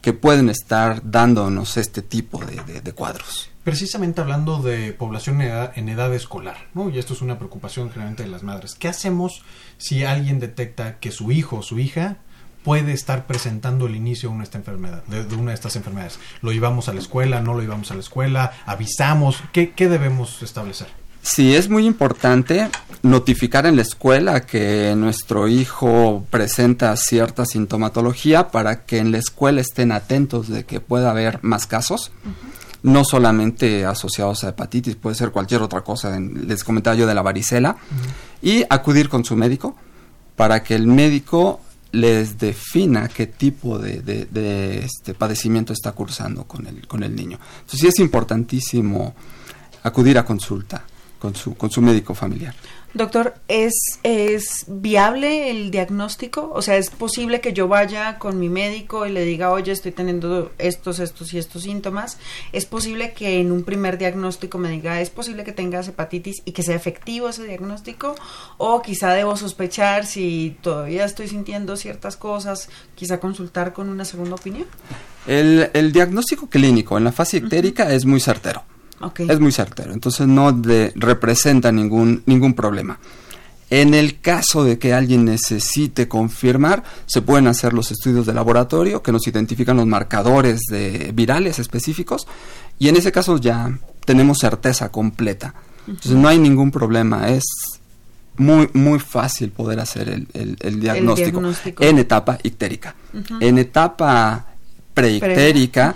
que 0.02 0.14
pueden 0.14 0.48
estar 0.48 1.02
dándonos 1.04 1.76
este 1.76 2.02
tipo 2.02 2.42
de, 2.46 2.94
cuadros. 2.94 3.50
Precisamente 3.66 4.22
hablando 4.22 4.62
de 4.62 4.94
población 4.94 5.42
en 5.42 5.48
edad, 5.50 5.74
en 5.76 5.90
edad, 5.90 6.14
escolar, 6.14 6.70
¿no? 6.74 6.90
Y 6.90 6.98
esto 6.98 7.12
es 7.12 7.22
una 7.22 7.38
preocupación 7.38 7.90
generalmente 7.90 8.24
de 8.24 8.30
las 8.30 8.42
madres. 8.42 8.76
¿Qué 8.76 8.88
hacemos 8.88 9.44
si 9.78 10.06
alguien 10.06 10.40
detecta 10.40 10.98
que 11.00 11.12
su 11.12 11.30
hijo 11.34 11.58
o 11.58 11.62
su 11.62 11.78
hija 11.78 12.20
puede 12.64 12.93
estar 12.93 13.28
presentando 13.28 13.88
el 13.88 13.95
inicio 13.95 14.30
de 14.30 14.36
una, 14.36 14.43
esta 14.43 14.57
enfermedad, 14.57 15.03
de, 15.05 15.36
una 15.36 15.51
de 15.51 15.55
estas 15.55 15.76
enfermedades. 15.76 16.20
¿Lo 16.41 16.51
llevamos 16.51 16.89
a 16.89 16.93
la 16.93 16.99
escuela? 16.99 17.41
¿No 17.41 17.53
lo 17.53 17.61
llevamos 17.61 17.91
a 17.91 17.93
la 17.93 17.99
escuela? 17.99 18.53
¿Avisamos? 18.66 19.43
¿Qué, 19.51 19.72
qué 19.72 19.89
debemos 19.89 20.41
establecer? 20.41 20.88
Sí, 21.24 21.55
es 21.55 21.70
muy 21.70 21.86
importante 21.86 22.70
notificar 23.01 23.66
en 23.66 23.78
la 23.78 23.82
escuela 23.82 24.41
que 24.41 24.93
nuestro 24.97 25.47
hijo 25.47 26.26
presenta 26.30 26.95
cierta 26.97 27.45
sintomatología 27.45 28.49
para 28.49 28.84
que 28.84 28.97
en 28.97 29.14
la 29.14 29.20
escuela 29.20 29.61
estén 29.61 29.93
atentos 29.93 30.49
de 30.49 30.66
que 30.66 30.82
pueda 30.82 31.11
haber 31.11 31.39
más 31.41 31.66
casos. 31.66 32.11
No 32.82 33.05
solamente 33.05 33.86
asociados 33.86 34.43
a 34.43 34.49
hepatitis, 34.49 34.97
puede 34.97 35.16
ser 35.16 35.32
cualquier 35.32 35.61
otra 35.61 35.80
cosa. 35.80 36.20
Les 36.20 36.66
comentaba 36.66 36.97
yo 36.97 37.07
de 37.07 37.16
la 37.16 37.22
varicela. 37.22 37.78
Y 38.41 38.66
acudir 38.70 39.07
con 39.07 39.24
su 39.24 39.38
médico 39.38 39.78
para 40.36 40.61
que 40.61 40.76
el 40.76 40.88
médico 40.88 41.61
les 41.94 42.39
defina 42.39 43.08
qué 43.08 43.28
tipo 43.28 43.78
de, 43.78 44.84
este 44.84 45.14
padecimiento 45.14 45.74
está 45.74 45.91
cursando 45.91 46.44
con 46.46 46.66
el, 46.66 46.88
con 46.88 47.04
el 47.04 47.16
niño. 47.16 47.39
Entonces 47.60 47.80
sí 47.80 47.88
es 47.88 48.00
importantísimo 48.00 49.14
acudir 49.84 50.18
a 50.18 50.26
consulta 50.26 50.84
con 51.20 51.36
su, 51.36 51.56
con 51.56 51.70
su 51.70 51.82
médico 51.82 52.16
familiar. 52.16 52.56
Doctor, 52.94 53.34
¿es, 53.48 53.74
¿es 54.04 54.66
viable 54.68 55.50
el 55.50 55.72
diagnóstico? 55.72 56.52
O 56.54 56.62
sea, 56.62 56.78
¿es 56.78 56.91
posible 56.91 57.41
que 57.41 57.52
yo 57.52 57.68
vaya 57.68 58.20
con 58.20 58.39
mi 58.39 58.50
médico 58.50 59.08
y 59.08 59.12
le 59.12 59.26
diga, 59.26 59.50
oye, 59.50 59.72
estoy 59.72 59.91
teniendo 59.91 60.52
estos, 60.60 61.00
estos 61.00 61.34
y 61.34 61.39
estos 61.39 61.64
síntomas? 61.64 62.20
¿Es 62.52 62.68
posible 62.68 63.14
que 63.14 63.39
en 63.39 63.52
un 63.52 63.64
primer 63.64 63.98
diagnóstico 63.98 64.60
me 64.60 64.70
diga, 64.70 65.02
es 65.02 65.10
posible 65.10 65.44
que 65.44 65.54
tengas 65.54 65.88
hepatitis 65.88 66.44
y 66.46 66.52
que 66.52 66.62
sea 66.62 66.76
efectivo 66.76 67.30
ese 67.30 67.46
diagnóstico? 67.46 68.14
¿O 68.60 68.84
quizá 68.84 69.12
debo 69.14 69.38
sospechar 69.38 70.06
si 70.06 70.56
todavía 70.62 71.06
estoy 71.06 71.28
sintiendo 71.28 71.78
ciertas 71.78 72.16
cosas, 72.16 72.70
quizá 72.94 73.20
consultar 73.20 73.74
con 73.74 73.89
una 73.89 74.06
segunda 74.06 74.36
opinión? 74.36 74.68
El, 75.26 75.72
el 75.74 75.94
diagnóstico 75.94 76.48
clínico 76.48 76.96
en 77.00 77.06
la 77.06 77.12
fase 77.12 77.38
ictérica 77.38 77.91
es 77.91 78.06
muy 78.06 78.20
certero 78.20 78.64
es 79.18 79.39
muy 79.39 79.51
certero, 79.51 79.93
entonces 79.93 80.28
no 80.28 80.62
representa 80.95 81.72
ningún, 81.72 82.24
ningún 82.26 82.54
problema. 82.54 82.99
En 83.70 83.95
el 83.95 84.20
caso 84.20 84.64
de 84.64 84.78
que 84.78 84.93
alguien 84.93 85.26
necesite 85.26 86.08
confirmar, 86.08 86.84
se 87.08 87.22
pueden 87.22 87.47
hacer 87.47 87.74
los 87.74 87.91
estudios 87.91 88.26
de 88.26 88.34
laboratorio 88.34 89.01
que 89.01 89.12
nos 89.12 89.28
identifican 89.28 89.78
los 89.78 89.88
marcadores 89.88 90.62
de 90.70 91.12
virales 91.14 91.58
específicos 91.58 92.28
y 92.78 92.89
en 92.89 92.97
ese 92.97 93.12
caso 93.12 93.38
ya 93.38 93.76
tenemos 94.06 94.38
certeza 94.39 94.89
completa. 94.89 95.56
Entonces 95.88 96.12
no 96.12 96.28
hay 96.28 96.38
ningún 96.38 96.70
problema, 96.72 97.30
es 97.30 97.43
muy, 98.38 98.70
muy 98.74 98.99
fácil 98.99 99.49
poder 99.49 99.80
hacer 99.80 100.08
el, 100.10 100.80
diagnóstico, 100.80 101.41
en 101.80 101.99
etapa 101.99 102.38
ictérica. 102.43 102.95
En 103.39 103.58
etapa 103.58 104.53
preictérica 104.94 105.96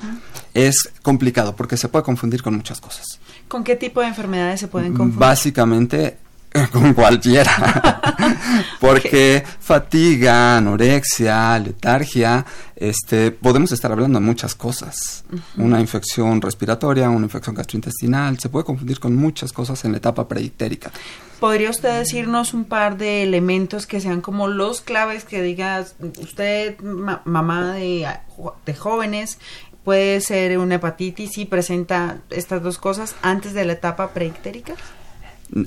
es 0.54 0.90
complicado 1.02 1.56
porque 1.56 1.78
se 1.78 1.88
puede 1.88 2.04
confundir 2.04 2.42
con 2.42 2.56
muchas 2.56 2.82
cosas. 2.82 3.20
¿Con 3.48 3.64
qué 3.64 3.76
tipo 3.76 4.02
de 4.02 4.08
enfermedades 4.08 4.60
se 4.60 4.68
pueden 4.68 4.94
confundir? 4.94 5.20
Básicamente 5.20 6.18
con 6.72 6.94
cualquiera. 6.94 8.02
Porque 8.80 9.44
fatiga, 9.60 10.58
anorexia, 10.58 11.58
letargia, 11.60 12.46
este, 12.76 13.32
podemos 13.32 13.72
estar 13.72 13.92
hablando 13.92 14.20
de 14.20 14.26
muchas 14.26 14.56
cosas. 14.56 15.24
Una 15.58 15.80
infección 15.80 16.42
respiratoria, 16.42 17.10
una 17.10 17.26
infección 17.26 17.56
gastrointestinal, 17.56 18.40
se 18.40 18.50
puede 18.50 18.66
confundir 18.66 19.00
con 19.00 19.16
muchas 19.16 19.52
cosas 19.52 19.84
en 19.86 19.92
la 19.92 19.98
etapa 19.98 20.28
preictérica. 20.28 20.92
¿Podría 21.40 21.70
usted 21.70 22.00
decirnos 22.00 22.54
un 22.54 22.66
par 22.66 22.98
de 22.98 23.22
elementos 23.24 23.86
que 23.86 24.02
sean 24.02 24.22
como 24.22 24.48
los 24.48 24.82
claves 24.82 25.24
que 25.24 25.42
digas, 25.42 25.96
usted, 26.20 26.80
mamá 26.80 27.74
de, 27.74 28.08
de 28.66 28.74
jóvenes, 28.74 29.38
puede 29.84 30.20
ser 30.20 30.58
una 30.58 30.76
hepatitis 30.76 31.38
y 31.38 31.46
presenta 31.46 32.18
estas 32.30 32.64
dos 32.64 32.78
cosas 32.78 33.16
antes 33.22 33.54
de 33.54 33.66
la 33.66 33.74
etapa 33.74 34.14
preictérica? 34.14 34.76